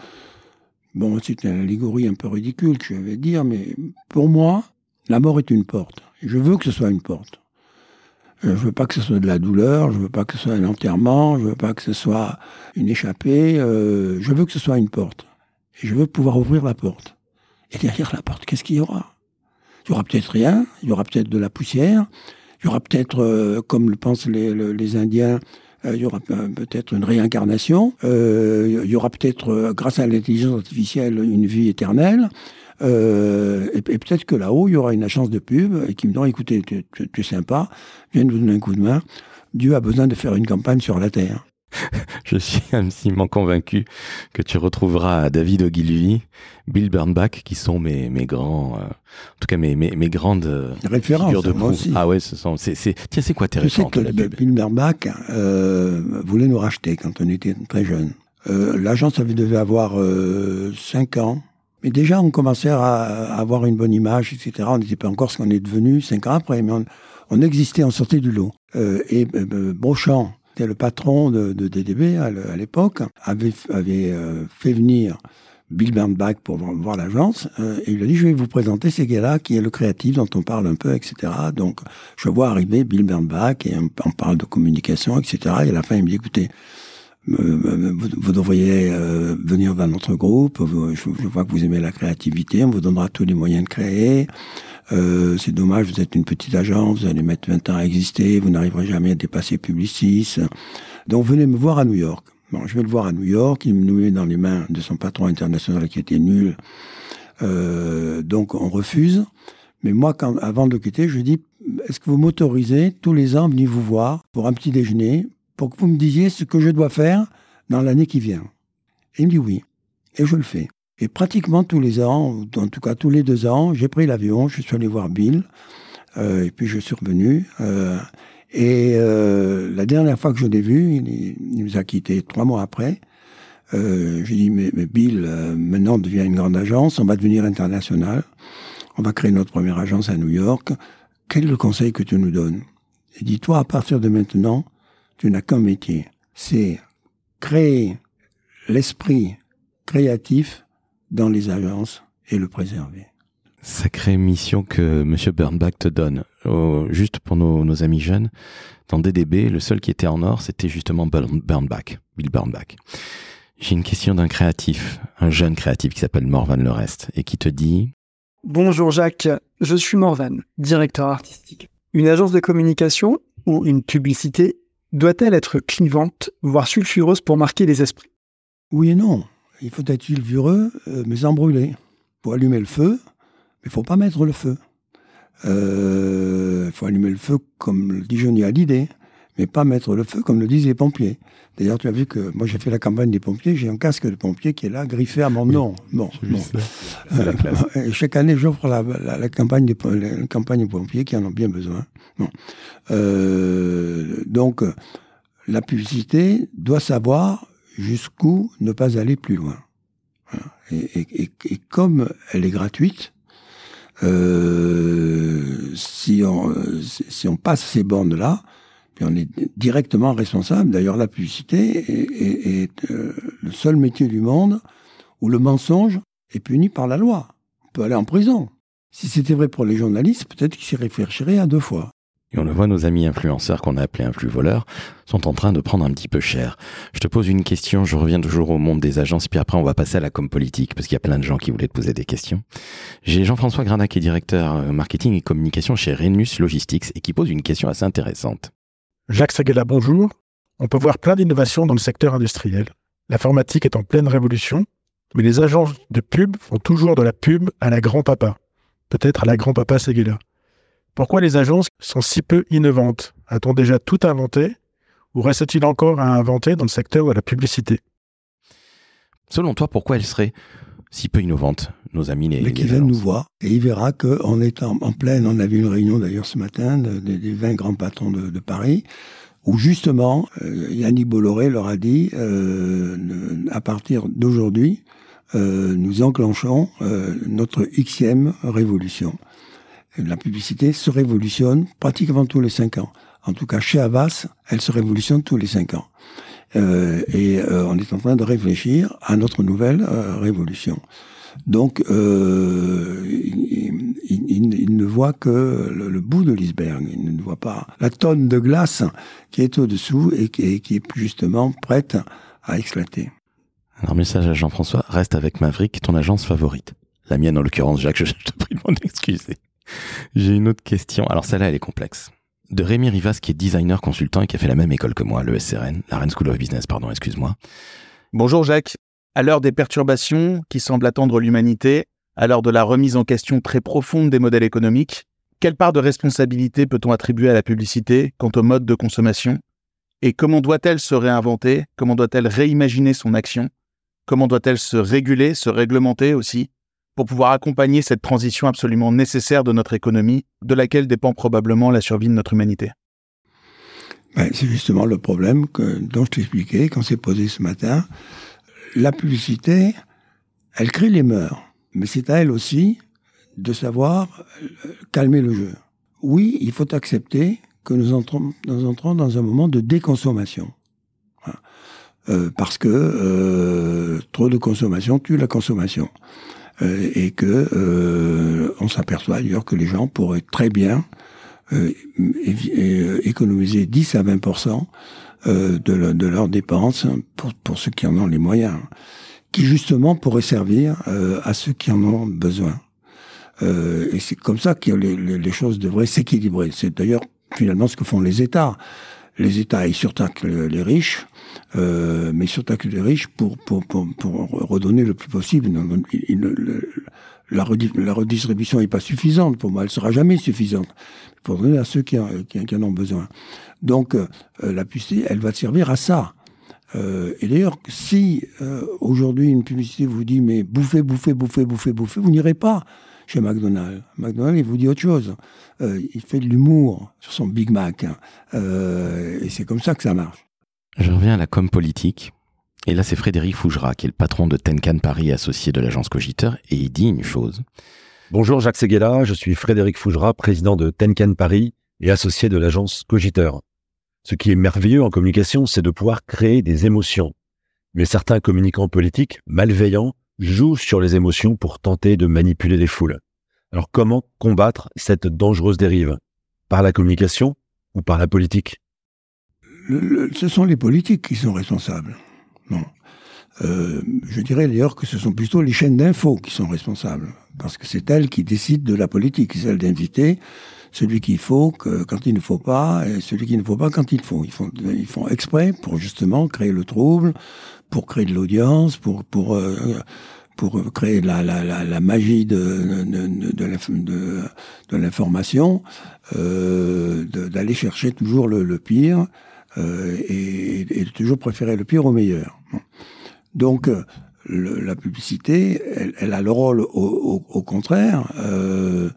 [0.97, 3.77] Bon, c'est une allégorie un peu ridicule que je vais dire, mais
[4.09, 4.65] pour moi,
[5.11, 6.03] la mort est une porte.
[6.23, 7.39] Je veux que ce soit une porte.
[8.43, 10.55] Je veux pas que ce soit de la douleur, je veux pas que ce soit
[10.55, 12.39] un enterrement, je veux pas que ce soit
[12.77, 15.27] une échappée, euh, je veux que ce soit une porte.
[15.83, 17.15] Et je veux pouvoir ouvrir la porte.
[17.73, 19.15] Et derrière la porte, qu'est-ce qu'il y aura?
[19.85, 22.07] Il y aura peut-être rien, il y aura peut-être de la poussière,
[22.63, 25.41] il y aura peut-être, euh, comme le pensent les, Indiens,
[25.95, 30.59] il y aura peut-être une réincarnation, euh, il y aura peut-être, euh, grâce à l'intelligence
[30.59, 32.29] artificielle, une vie éternelle.
[32.81, 36.29] et, peut-être que là-haut, il y aura une agence de pub et qui me dira,
[36.29, 36.85] écoutez, tu,
[37.17, 37.69] es sympa,
[38.13, 39.03] viens nous donner un coup de main.
[39.55, 41.47] Dieu a besoin de faire une campagne sur la Terre.
[42.25, 43.85] Je suis absolument convaincu
[44.33, 46.23] que tu retrouveras David Ogilvy,
[46.69, 50.47] Bill Bernbach, qui sont mes, mes grands, euh, en tout cas mes, mes, mes grandes
[50.47, 51.93] euh, références figures de moi aussi.
[51.95, 55.07] Ah ouais, ce sont, c'est, c'est, tiens, c'est quoi tes références sais que Bill Bernbach
[55.31, 58.13] euh, voulait nous racheter quand on était très jeunes.
[58.49, 59.95] Euh, l'agence avait devait avoir
[60.75, 61.43] 5 ans,
[61.83, 63.03] Mais déjà, on commençait à,
[63.35, 64.69] avoir une bonne image, etc.
[64.71, 66.73] On n'était pas encore ce qu'on est devenu cinq ans après, mais
[67.31, 68.53] on, existait, on sortait du lot.
[68.75, 70.33] Et Beauchamp,
[70.65, 74.15] le patron de, DDB à l'époque, avait, avait
[74.49, 75.19] fait venir
[75.71, 77.49] Bill Bernbach pour voir l'agence,
[77.87, 80.29] et il a dit, je vais vous présenter ces gars-là, qui est le créatif dont
[80.35, 81.33] on parle un peu, etc.
[81.55, 81.81] Donc,
[82.17, 85.39] je vois arriver Bill Bernbach, et on, on, parle de communication, etc.
[85.65, 86.49] Et à la fin, il me dit, écoutez,
[87.29, 90.63] vous, devriez euh, venir dans notre groupe.
[90.95, 92.65] Je, vois que vous aimez la créativité.
[92.65, 94.27] On vous donnera tous les moyens de créer.
[94.93, 98.39] Euh, c'est dommage, vous êtes une petite agence, vous allez mettre 20 ans à exister,
[98.39, 100.37] vous n'arriverez jamais à dépasser Publicis.
[101.07, 102.27] Donc venez me voir à New York.
[102.53, 104.81] Bon, je vais le voir à New York, il nous met dans les mains de
[104.81, 106.57] son patron international qui était nul.
[107.43, 109.25] Euh, donc on refuse.
[109.83, 111.41] Mais moi, avant de le quitter, je lui dis,
[111.89, 115.27] est-ce que vous m'autorisez tous les ans à venir vous voir pour un petit déjeuner
[115.57, 117.27] pour que vous me disiez ce que je dois faire
[117.69, 118.43] dans l'année qui vient?
[119.17, 119.63] Et il me dit oui.
[120.17, 120.69] Et je le fais.
[120.99, 124.49] Et pratiquement tous les ans, en tout cas tous les deux ans, j'ai pris l'avion,
[124.49, 125.45] je suis allé voir Bill,
[126.17, 127.45] euh, et puis je suis revenu.
[127.61, 127.99] Euh,
[128.51, 132.63] et euh, la dernière fois que je l'ai vu, il, nous a quittés trois mois
[132.63, 133.01] après.
[133.75, 137.45] Euh, j'ai dit, mais, mais Bill, euh, maintenant devient une grande agence, on va devenir
[137.45, 138.23] international,
[138.97, 140.73] on va créer notre première agence à New York.
[141.29, 142.63] Quel est le conseil que tu nous donnes?
[143.21, 144.65] Il dit, toi, à partir de maintenant,
[145.19, 146.81] tu n'as qu'un métier, c'est
[147.41, 147.99] créer
[148.69, 149.37] l'esprit
[149.85, 150.66] créatif
[151.11, 153.07] dans les agences et le préserver.
[153.63, 155.17] Sacrée mission que M.
[155.35, 156.25] Bernbach te donne.
[156.91, 158.31] juste pour nos, amis jeunes,
[158.89, 162.77] dans DDB, le seul qui était en or, c'était justement Bernbach, Bill Bernbach.
[163.59, 167.39] J'ai une question d'un créatif, un jeune créatif qui s'appelle Morvan Le Reste, et qui
[167.39, 167.95] te dit
[168.45, 169.29] Bonjour Jacques,
[169.61, 171.69] je suis Morvan, directeur artistique.
[171.93, 174.59] Une agence de communication ou une publicité
[174.93, 178.13] doit-elle être clivante, voire sulfureuse pour marquer les esprits?
[178.71, 179.25] Oui et non.
[179.63, 181.71] Il faut être sulfureux, euh, mais sans brûler.
[181.71, 181.77] Il
[182.23, 184.57] faut allumer le feu, mais il faut pas mettre le feu.
[185.45, 188.89] Euh, il faut allumer le feu comme le dit Johnny Hallyday,
[189.39, 191.19] mais pas mettre le feu comme le disent les pompiers.
[191.57, 194.07] D'ailleurs, tu as vu que moi j'ai fait la campagne des pompiers, j'ai un casque
[194.07, 195.75] de pompier qui est là, griffé à mon nom.
[195.93, 196.41] Bon, bon.
[197.13, 201.31] Euh, chaque année, j'offre la, la, campagne des la campagne des pompiers qui en ont
[201.31, 201.87] bien besoin.
[202.19, 202.29] Bon.
[202.91, 204.63] Euh, donc,
[205.47, 209.59] la publicité doit savoir jusqu'où ne pas aller plus loin.
[210.73, 211.31] Et,
[211.69, 213.13] comme elle est gratuite,
[214.03, 218.43] euh, si, on, si on passe ces bornes-là,
[219.01, 220.71] on est directement responsable.
[220.71, 221.85] D'ailleurs, la publicité
[222.63, 224.61] est, euh, le seul métier du monde
[225.21, 226.01] où le mensonge
[226.33, 227.29] est puni par la loi.
[227.65, 228.49] On peut aller en prison.
[228.91, 231.91] Si c'était vrai pour les journalistes, peut-être qu'ils s'y réfléchiraient à deux fois.
[232.37, 234.67] Et on le voit, nos amis influenceurs qu'on a appelés influx voleurs
[235.07, 236.59] sont en train de prendre un petit peu cher.
[236.93, 239.63] Je te pose une question, je reviens toujours au monde des agences, puis après on
[239.63, 241.69] va passer à la com politique, parce qu'il y a plein de gens qui voulaient
[241.69, 242.43] te poser des questions.
[243.03, 247.15] J'ai Jean-François Granac, qui est directeur euh, marketing et communication chez Renus Logistics, et qui
[247.15, 248.51] pose une question assez intéressante.
[249.09, 250.11] Jacques Seguela, bonjour.
[250.59, 252.67] On peut voir plein d'innovations dans le secteur industriel.
[253.09, 254.67] L'informatique est en pleine révolution,
[255.15, 258.37] mais les agences de pub font toujours de la pub à la grand-papa.
[258.91, 260.19] Peut-être à la grand-papa Seguela.
[260.97, 263.15] Pourquoi les agences sont si peu innovantes?
[263.29, 264.57] A-t-on déjà tout inventé?
[265.15, 267.81] Ou reste-t-il encore à inventer dans le secteur de la publicité?
[269.29, 270.33] Selon toi, pourquoi elles seraient
[270.91, 274.41] si peu innovantes, nos amis les Mais qui viennent nous voir et il verra qu'en
[274.41, 278.11] étant en pleine, on a vu une réunion d'ailleurs ce matin des 20 grands patrons
[278.11, 278.85] de, Paris,
[279.45, 282.97] où justement euh, Yannick Bolloré leur a dit euh,
[283.51, 284.85] à partir d'aujourd'hui,
[285.35, 286.71] euh, nous enclenchons
[287.27, 289.19] notre xème révolution.
[289.99, 292.93] La publicité se révolutionne pratiquement tous les cinq ans.
[293.25, 295.87] En tout cas, chez Havas, elle se révolutionne tous les cinq ans.
[296.55, 300.81] Euh, et euh, on est en train de réfléchir à notre nouvelle euh, révolution.
[301.47, 301.95] Donc, il,
[304.71, 306.89] ne voit que le, bout de l'iceberg.
[306.91, 308.83] Il ne voit pas la tonne de glace
[309.31, 311.99] qui est au-dessous et qui, est, justement prête
[312.43, 313.11] à éclater.
[313.83, 316.73] Alors, message à Jean-François, reste avec Maverick, ton agence favorite.
[317.11, 319.37] La mienne, en l'occurrence, Jacques, je, te prie de m'en excuser.
[320.15, 321.07] J'ai une autre question.
[321.07, 322.11] Alors, celle-là, elle est complexe
[322.51, 325.03] de Rémi Rivas, qui est designer consultant et qui a fait la même école que
[325.03, 327.35] moi, le SRN, la Rennes School of Business, pardon, excuse-moi.
[328.13, 328.77] Bonjour Jacques.
[329.15, 331.85] À l'heure des perturbations qui semblent attendre l'humanité,
[332.17, 335.05] à l'heure de la remise en question très profonde des modèles économiques,
[335.41, 339.39] quelle part de responsabilité peut-on attribuer à la publicité quant au mode de consommation?
[340.03, 341.65] Et comment doit-elle se réinventer?
[341.77, 343.49] Comment doit-elle réimaginer son action?
[344.07, 346.51] Comment doit-elle se réguler, se réglementer aussi?
[346.97, 351.83] Pour pouvoir accompagner cette transition absolument nécessaire de notre économie, de laquelle dépend probablement la
[351.83, 352.73] survie de notre humanité
[354.17, 355.47] ben, C'est justement le problème
[355.83, 357.87] dont je t'expliquais, quand s'est posé ce matin.
[358.75, 359.75] La publicité,
[360.57, 361.41] elle crée les mœurs,
[361.75, 362.79] Mais c'est à elle aussi
[363.37, 365.55] de savoir euh, calmer le jeu.
[366.03, 368.33] Oui, il faut accepter que nous entrons,
[368.95, 370.51] dans un moment de déconsommation.
[372.09, 375.89] Euh, parce que euh, trop de consommation tue la consommation.
[376.63, 380.87] Euh, et que euh, on s'aperçoit d'ailleurs que les gens pourraient très bien
[381.53, 381.73] euh,
[383.05, 384.21] économiser 10 à 20
[385.27, 386.87] de, de, leurs dépenses
[387.17, 388.57] pour, pour, ceux qui en ont les moyens,
[389.33, 390.83] qui justement pourraient servir
[391.25, 392.61] à ceux qui en ont besoin.
[393.43, 396.51] et c'est comme ça que les, les choses devraient s'équilibrer.
[396.53, 397.03] C'est d'ailleurs
[397.35, 398.57] finalement ce que font les États.
[399.19, 401.07] Les États, ils surtaxent les riches,
[401.55, 405.49] euh, mais surtaxent les riches pour, pour, pour, pour, redonner le plus possible.
[407.31, 410.69] la, redistribution n'est pas suffisante pour moi, elle sera jamais suffisante
[411.23, 413.09] pour donner à ceux qui, en, qui, en ont besoin.
[413.63, 414.07] Donc euh,
[414.43, 416.15] la publicité, elle va servir à ça.
[416.75, 421.73] Euh, et d'ailleurs, si euh, aujourd'hui une publicité vous dit mais bouffez, bouffez, bouffez, bouffez,
[421.73, 422.65] bouffez, vous n'irez pas
[423.07, 423.83] chez McDonald's.
[423.99, 425.15] McDonald's, il vous dit autre chose.
[425.61, 427.85] Il fait de l'humour sur son Big Mac.
[427.85, 427.97] Hein.
[429.23, 430.26] Et c'est comme ça que ça marche.
[430.79, 432.13] Je reviens à la com politique.
[432.67, 435.89] Et là, c'est Frédéric Fougera, qui est le patron de Tenkan Paris, associé de l'agence
[435.89, 437.43] Cogiteur, et il dit une chose.
[438.11, 442.85] Bonjour Jacques Seguela, je suis Frédéric Fougera, président de Tenkan Paris et associé de l'agence
[442.87, 443.41] Cogiteur.
[444.05, 447.15] Ce qui est merveilleux en communication, c'est de pouvoir créer des émotions.
[447.73, 453.01] Mais certains communicants politiques malveillants jouent sur les émotions pour tenter de manipuler les foules.
[453.51, 455.97] Alors comment combattre cette dangereuse dérive?
[456.51, 457.35] Par la communication
[457.75, 458.61] ou par la politique?
[460.13, 461.97] Ce sont les politiques qui sont responsables.
[462.51, 462.65] Non.
[463.43, 467.59] Euh, je dirais d'ailleurs que ce sont plutôt les chaînes d'infos qui sont responsables, parce
[467.59, 470.19] que c'est elles qui décident de la politique, c'est elles d'inviter
[470.73, 473.71] celui qu'il faut que, quand il ne faut pas, et celui qu'il ne faut pas
[473.71, 474.25] quand il faut.
[474.25, 477.13] Ils font, ils font exprès pour justement créer le trouble,
[477.71, 479.81] pour créer de l'audience, pour, pour, euh,
[480.37, 484.23] pour créer la, la, la, la magie de, de, de,
[484.69, 485.63] de l'information,
[486.15, 489.07] euh, d'aller chercher toujours le, le pire
[489.59, 492.41] euh, et, et, toujours préférer le pire au meilleur.
[493.35, 493.69] Donc,
[494.29, 495.63] le, la publicité,
[495.99, 498.91] elle, a le rôle, au, contraire, euh,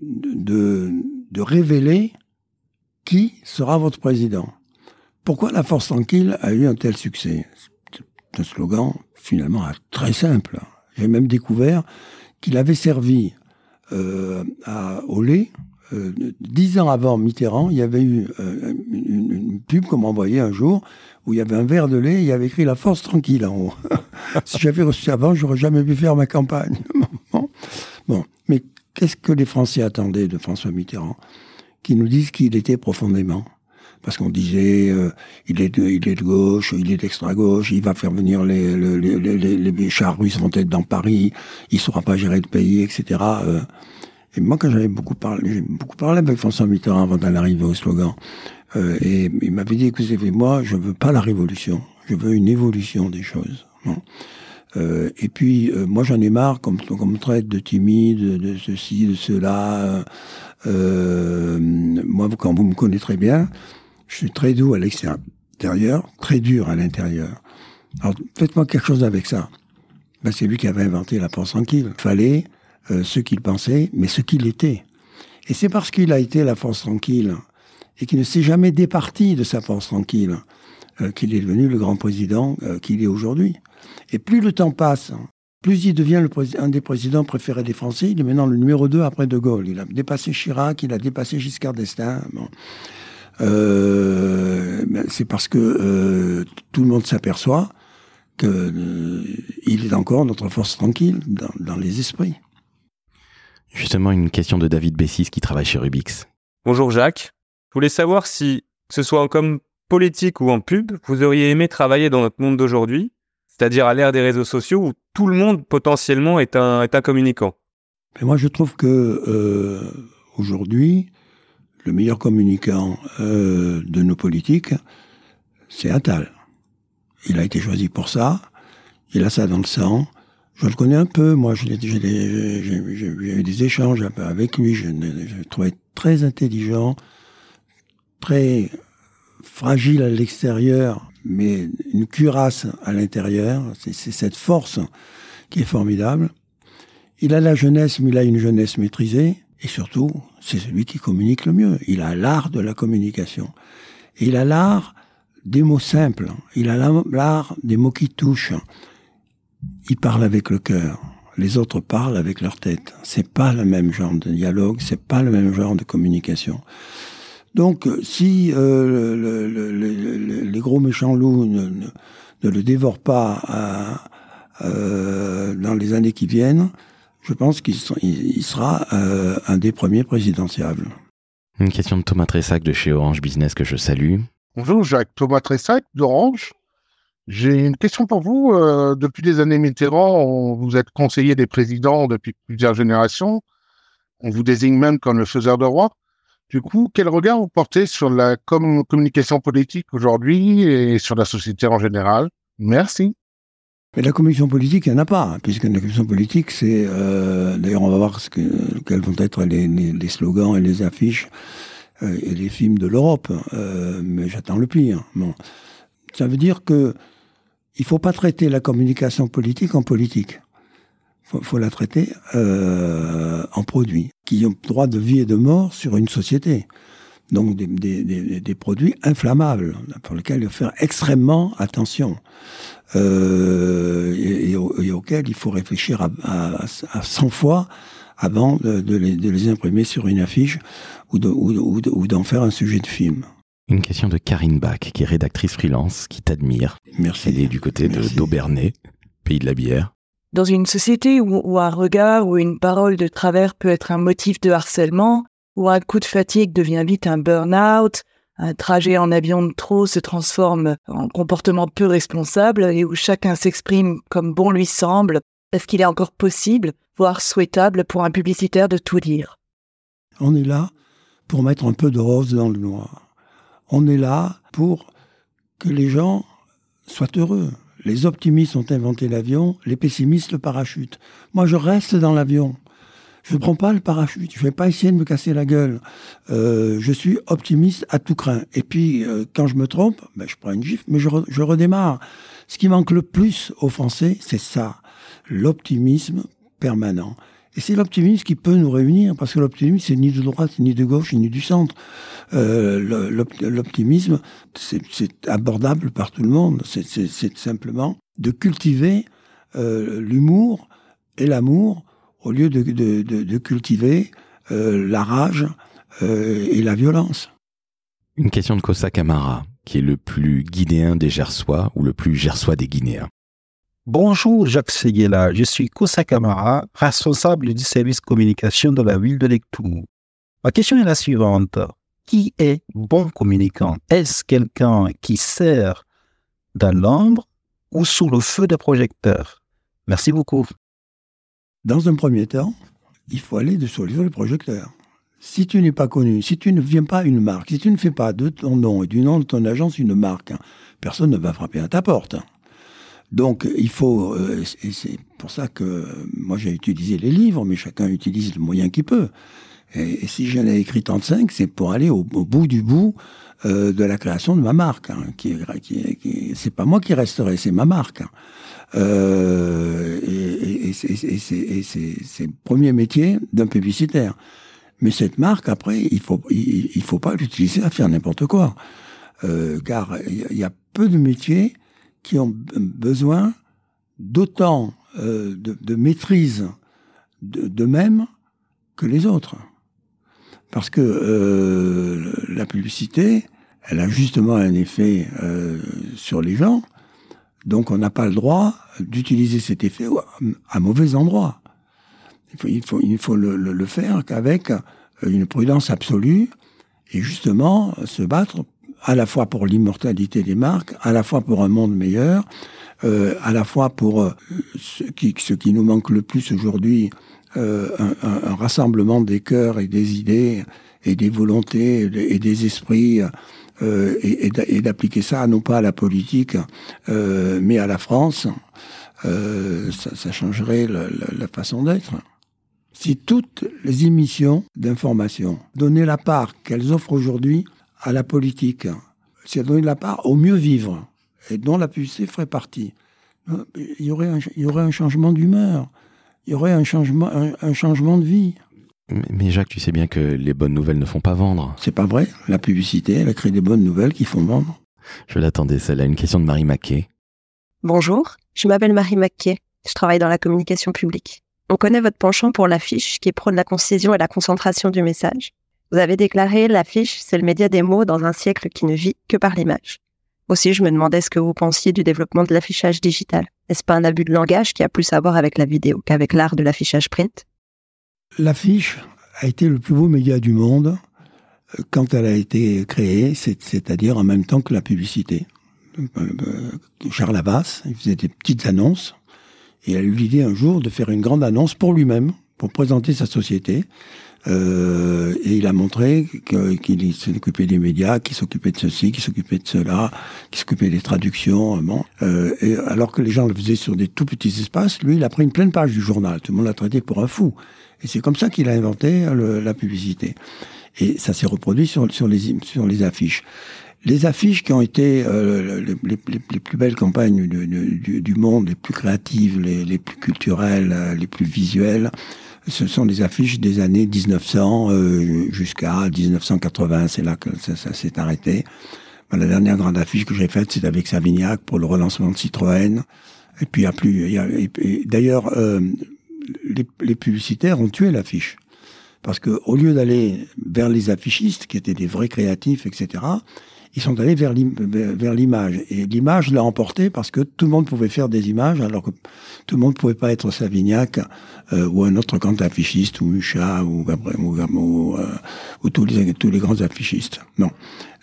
[0.00, 0.92] de,
[1.38, 2.12] révéler
[3.04, 4.48] qui sera votre président.
[5.24, 7.46] Pourquoi la force tranquille a eu un tel succès?
[7.92, 10.60] C'est un slogan finalement très simple.
[10.96, 11.84] J'ai même découvert
[12.40, 13.34] qu'il avait servi
[13.92, 15.50] euh, à, lait.
[15.92, 20.40] Euh, dix ans avant Mitterrand, il y avait eu euh, une, pub qu'on m'a envoyée
[20.40, 20.82] un jour
[21.26, 23.02] où il y avait un verre de lait et il y avait écrit La force
[23.02, 23.74] tranquille en haut.
[24.44, 26.76] si j'avais reçu avant, j'aurais jamais pu faire ma campagne.
[28.08, 28.62] bon, mais
[28.94, 31.16] qu'est-ce que les Français attendaient de François Mitterrand?
[31.82, 33.44] Qui nous disent qu'il était profondément.
[34.02, 35.10] Parce qu'on disait, euh,
[35.48, 40.38] il, est de, gauche, il est d'extra-gauche, il va faire venir les, les chars russes
[40.38, 41.32] vont être dans Paris,
[41.70, 43.18] il ne saura pas gérer le pays, etc.
[44.36, 47.64] Et moi, quand j'avais beaucoup parlé, j'ai beaucoup parlé avec François Mitterrand avant d'en arriver
[47.64, 48.12] au slogan,
[48.76, 52.48] euh, et il m'avait dit, écoutez, moi, je veux pas la révolution, je veux une
[52.48, 53.66] évolution des choses.
[54.76, 59.06] Euh, et puis, euh, moi, j'en ai marre qu'on me traite de timide, de ceci,
[59.06, 60.04] de cela.
[60.66, 63.48] Euh, moi, quand vous me connaissez bien,
[64.06, 67.42] je suis très doux à l'extérieur, très dur à l'intérieur.
[68.00, 69.48] Alors, faites-moi quelque chose avec ça.
[70.22, 71.92] Ben, c'est lui qui avait inventé la force tranquille.
[71.96, 72.44] Il fallait
[72.90, 74.84] euh, ce qu'il pensait, mais ce qu'il était.
[75.48, 77.34] Et c'est parce qu'il a été la force tranquille
[78.00, 80.36] et qu'il ne s'est jamais départi de sa force tranquille
[81.00, 83.56] euh, qu'il est devenu le grand président euh, qu'il est aujourd'hui.
[84.12, 85.12] Et plus le temps passe,
[85.62, 88.10] plus il devient le un des présidents préférés des Français.
[88.10, 89.68] Il est maintenant le numéro 2 après De Gaulle.
[89.68, 92.22] Il a dépassé Chirac, il a dépassé Giscard d'Estaing.
[92.32, 92.48] Bon.
[93.40, 97.68] Euh, c'est parce que euh, tout le monde s'aperçoit
[98.38, 102.34] qu'il est encore notre force tranquille dans, dans, les esprits.
[103.76, 106.26] Justement, une question de David Bessis qui travaille chez Rubix.
[106.64, 107.32] Bonjour Jacques.
[107.70, 109.58] Je voulais savoir si, que ce soit en
[109.88, 113.12] politique ou en pub, vous auriez aimé travailler dans notre monde d'aujourd'hui
[113.58, 117.00] c'est-à-dire à, l'ère des réseaux sociaux où tout le monde potentiellement est un, est un
[117.00, 117.54] communicant.
[118.16, 119.80] Mais moi, je trouve que euh,
[120.36, 121.10] aujourd'hui,
[121.84, 124.74] le meilleur communicant euh, de nos politiques,
[125.68, 126.32] c'est Attal.
[127.28, 128.42] Il a été choisi pour ça.
[129.12, 130.06] Il a ça dans le sang.
[130.56, 131.34] Je le connais un peu.
[131.34, 134.74] Moi, j'ai eu des échanges avec lui.
[134.74, 136.96] Je, le trouvais très intelligent,
[138.20, 138.70] très
[139.42, 143.64] fragile à l'extérieur, mais une cuirasse à l'intérieur.
[143.78, 144.80] C'est cette force
[145.50, 146.30] qui est formidable.
[147.20, 149.36] Il a la jeunesse, mais il a une jeunesse maîtrisée.
[149.60, 151.78] Et surtout, c'est celui qui communique le mieux.
[151.86, 153.50] Il a l'art de la communication.
[154.18, 154.94] Il a l'art
[155.44, 156.30] des mots simples.
[156.54, 156.76] Il a
[157.10, 158.54] l'art des mots qui touchent.
[159.88, 161.00] Il parle avec le cœur.
[161.36, 162.94] Les autres parlent avec leur tête.
[163.02, 166.60] C'est pas le même genre de dialogue, c'est pas le même genre de communication.
[167.54, 171.86] Donc, si euh, le, le, le, les gros méchants loups ne, ne,
[172.42, 174.04] ne le dévorent pas à,
[174.62, 176.70] euh, dans les années qui viennent,
[177.22, 180.88] je pense qu'il il sera euh, un des premiers présidentiables.
[181.58, 184.20] Une question de Thomas Tressac de chez Orange Business que je salue.
[184.56, 186.52] Bonjour Jacques, Thomas Tressac d'Orange?
[187.28, 188.52] J'ai une question pour vous.
[188.52, 193.42] Euh, depuis les années Mitterrand, on, vous êtes conseiller des présidents depuis plusieurs générations.
[194.20, 195.90] On vous désigne même comme le faiseur de roi.
[196.48, 201.24] Du coup, quel regard vous portez sur la com communication politique aujourd'hui et sur la
[201.24, 202.28] société en général?
[202.58, 203.16] Merci.
[203.96, 206.86] Mais la communication politique, il n'y en a pas, hein, puisque la communication politique, c'est...
[206.86, 208.40] Euh, D'ailleurs, on va voir ce que,
[208.84, 211.28] quels vont être les, slogans et les affiches
[212.02, 213.32] euh, et les films de l'Europe.
[214.02, 215.02] Mais j'attends le pire.
[215.16, 215.34] Bon.
[216.12, 216.94] Ça veut dire que
[217.78, 220.40] il faut pas traiter la communication politique en politique.
[221.22, 225.74] Faut, faut la traiter euh, en produits qui ont droit de vie et de mort
[225.74, 226.66] sur une société.
[227.32, 232.16] Donc des, des, des, des produits inflammables pour lesquels il faut faire extrêmement attention
[232.94, 237.68] euh, et, auxquels il faut réfléchir à, à, à 100 fois
[238.16, 240.60] avant de, de, les, de, les, imprimer sur une affiche
[241.12, 243.24] ou d'en ou, ou d'en faire un sujet de film.
[243.68, 246.78] Une question de Karine Bach, qui est rédactrice freelance, qui t'admire.
[247.00, 247.30] Merci.
[247.30, 248.72] Elle est du côté de d'Aubernay,
[249.24, 249.92] pays de la bière.
[250.32, 253.98] Dans une société où, où, un regard ou une parole de travers peut être un
[253.98, 255.24] motif de harcèlement,
[255.56, 258.02] où un coup de fatigue devient vite un burn-out,
[258.38, 263.34] un trajet en avion de trop se transforme en comportement peu responsable et où chacun
[263.34, 268.68] s'exprime comme bon lui semble, est-ce qu'il est encore possible, voire souhaitable pour un publicitaire
[268.68, 269.38] de tout dire?
[270.20, 270.70] On est là
[271.26, 273.05] pour mettre un peu de rose dans le noir
[273.68, 274.92] on est là pour
[275.58, 276.24] que les gens
[276.86, 277.50] soient heureux.
[277.84, 280.98] Les optimistes ont inventé l'avion, les pessimistes le parachute.
[281.34, 282.56] Moi, je reste dans l'avion.
[283.22, 284.32] Je ne prends pas le parachute.
[284.32, 285.80] Je ne vais pas essayer de me casser la gueule.
[286.30, 288.42] Euh, je suis optimiste à tout craint.
[288.54, 291.24] Et puis, euh, quand je me trompe, ben, je prends une gifle, mais je, re
[291.28, 291.98] je redémarre.
[292.46, 294.76] Ce qui manque le plus aux Français, c'est ça.
[295.28, 296.24] L'optimisme
[296.60, 297.16] permanent.
[297.56, 300.74] Et c'est l'optimisme qui peut nous réunir, parce que l'optimisme, c'est ni de droite, ni
[300.74, 301.74] de gauche, ni du centre.
[302.34, 304.20] Euh, L'optimisme,
[304.54, 306.62] c'est abordable par tout le monde.
[306.66, 309.06] C'est simplement de cultiver
[309.56, 310.68] euh, l'humour
[311.16, 311.84] et l'amour
[312.20, 314.10] au lieu de, cultiver
[314.50, 315.46] euh, la rage
[316.02, 317.30] et la violence.
[318.16, 322.14] Une question de Kosa Kamara, qui est le plus guinéen des Gersois ou le plus
[322.14, 323.08] gersois des Guinéens.
[323.88, 329.28] Bonjour Jacques Seguela, je suis Kosa Kamara, responsable du service communication de la ville de
[329.28, 329.84] Lectoum.
[330.42, 331.56] Ma question est la suivante.
[332.04, 333.76] Qui est bon communicant?
[333.88, 335.86] Est-ce quelqu'un qui sert
[336.56, 337.28] dans l'ombre
[337.70, 339.40] ou sous le feu des projecteurs?
[339.86, 340.44] Merci beaucoup.
[341.64, 342.54] Dans un premier temps,
[343.08, 344.68] il faut aller de sur le projecteur.
[345.20, 347.76] Si tu n'es pas connu, si tu ne viens pas une marque, si tu ne
[347.76, 350.32] fais pas de ton nom et du nom de ton agence une marque,
[350.80, 352.16] personne ne va frapper à ta porte.
[353.12, 357.56] Donc il faut, euh, et c'est pour ça que moi j'ai utilisé les livres, mais
[357.56, 359.08] chacun utilise le moyen qu'il peut.
[359.74, 362.94] Et, et, si j'en ai écrit 35, c'est pour aller au, bout du bout
[363.44, 364.90] euh, de la création de ma marque.
[364.90, 368.00] Hein, qui, qui, qui c'est pas moi qui resterai, c'est ma marque.
[368.00, 368.10] Hein.
[368.74, 374.16] Euh, et, et c'est le premier métier d'un publicitaire.
[374.80, 378.54] Mais cette marque, après, il faut il, il faut pas l'utiliser à faire n'importe quoi,
[379.24, 381.54] euh, car il y a peu de métiers
[382.06, 383.34] qui ont besoin
[383.98, 386.48] d'autant euh, de, maîtrise
[387.20, 388.06] d'eux-mêmes de
[388.76, 389.34] que les autres.
[390.52, 393.26] Parce que euh, la publicité,
[393.64, 395.58] elle a justement un effet euh,
[395.96, 396.62] sur les gens,
[397.44, 399.86] donc on n'a pas le droit d'utiliser cet effet
[400.48, 401.40] à mauvais endroit.
[402.44, 404.52] Il faut, il faut, le, le faire qu'avec
[405.02, 406.30] une prudence absolue
[406.92, 408.44] et justement se battre
[408.82, 412.24] à la fois pour l'immortalité des marques, à la fois pour un monde meilleur,
[412.84, 414.10] euh, à la fois pour euh,
[414.58, 416.90] ce, qui, nous manque le plus aujourd'hui,
[417.36, 417.70] euh,
[418.02, 420.44] un, rassemblement des cœurs et des idées
[420.84, 423.00] et des volontés et des esprits,
[423.60, 426.36] et, d'appliquer ça non pas à la politique,
[426.86, 428.28] mais à la France,
[429.02, 430.86] ça, changerait la,
[431.18, 431.92] la façon d'être.
[432.72, 437.46] Si toutes les émissions d'information donnaient la part qu'elles offrent aujourd'hui
[437.80, 438.66] à la politique,
[439.24, 440.86] si elles donnaient la part au mieux vivre,
[441.30, 442.72] et dont la publicité ferait partie,
[443.54, 445.68] il y aurait un, il y aurait un changement d'humeur,
[446.26, 448.34] il y aurait un changement, un, un, changement de vie.
[449.10, 451.54] Mais Jacques, tu sais bien que les bonnes nouvelles ne font pas vendre.
[451.58, 452.06] C'est pas vrai.
[452.28, 454.60] La publicité, elle a créé des bonnes nouvelles qui font vendre.
[455.08, 455.84] Je l'attendais, celle-là.
[455.84, 456.88] Une question de Marie Maquet.
[457.64, 459.38] Bonjour, je m'appelle Marie Maquet.
[459.66, 461.24] Je travaille dans la communication publique.
[461.50, 465.32] On connaît votre penchant pour l'affiche qui prône la concision et la concentration du message.
[465.72, 468.94] Vous avez déclaré l'affiche, c'est le média des mots dans un siècle qui ne vit
[469.08, 469.78] que par l'image.
[470.28, 473.26] Aussi, je me demandais ce que vous pensiez du développement de l'affichage digital.
[473.48, 476.12] Est-ce pas un abus de langage qui a plus à voir avec la vidéo qu'avec
[476.12, 477.24] l'art de l'affichage print?
[478.18, 478.78] L'affiche
[479.20, 480.78] a été le plus beau média du monde
[481.58, 485.26] euh, quand elle a été créée, c'est-à-dire en même temps que la publicité.
[485.78, 486.50] Euh,
[486.90, 488.96] Charles Havas, il faisait des petites annonces,
[489.66, 492.52] et il a eu l'idée un jour de faire une grande annonce pour lui-même, pour
[492.52, 493.64] présenter sa société.
[494.28, 496.06] Euh, et il a montré
[496.62, 499.90] qu'il s'occupait des médias, qu'il s'occupait de ceci, qu'il s'occupait de cela,
[500.30, 501.56] qu'il s'occupait des traductions.
[501.58, 501.84] Bon.
[502.02, 502.34] Euh,
[502.66, 505.22] alors que les gens le faisaient sur des tout petits espaces, lui, il a pris
[505.22, 506.20] une pleine page du journal.
[506.20, 507.34] Tout le monde l'a traité pour un fou.
[507.82, 510.14] Et c'est comme ça qu'il a inventé le, la publicité.
[510.78, 513.22] Et ça s'est reproduit sur, les, affiches.
[513.84, 515.96] Les affiches qui ont été euh, les,
[516.40, 521.90] plus belles campagnes du, monde, les plus créatives, les, plus culturelles, euh, les plus visuelles,
[522.48, 526.88] ce sont des affiches des années 1900 euh, jusqu'à 1980.
[526.88, 528.44] C'est là que ça, s'est arrêté.
[529.10, 532.16] Ben, la dernière grande affiche que j'ai faite, c'est avec Savignac pour le relancement de
[532.16, 532.82] Citroën.
[533.40, 534.16] Et puis il y a plus.
[534.86, 535.60] D'ailleurs, euh,
[536.44, 538.36] les, les, publicitaires ont tué l'affiche
[539.02, 543.02] parce que au lieu d'aller vers les affichistes qui étaient des vrais créatifs, etc
[543.76, 545.60] ils sont allés vers l'image.
[545.68, 548.90] Et l'image l'a emporté parce que tout le monde pouvait faire des images, alors que
[549.46, 550.98] tout le monde ne pouvait pas être Savignac
[551.52, 555.06] euh, ou un autre grand affichiste, ou Mucha, ou ou, euh,
[555.62, 557.20] ou tous, les, tous les grands affichistes.
[557.36, 557.50] Non.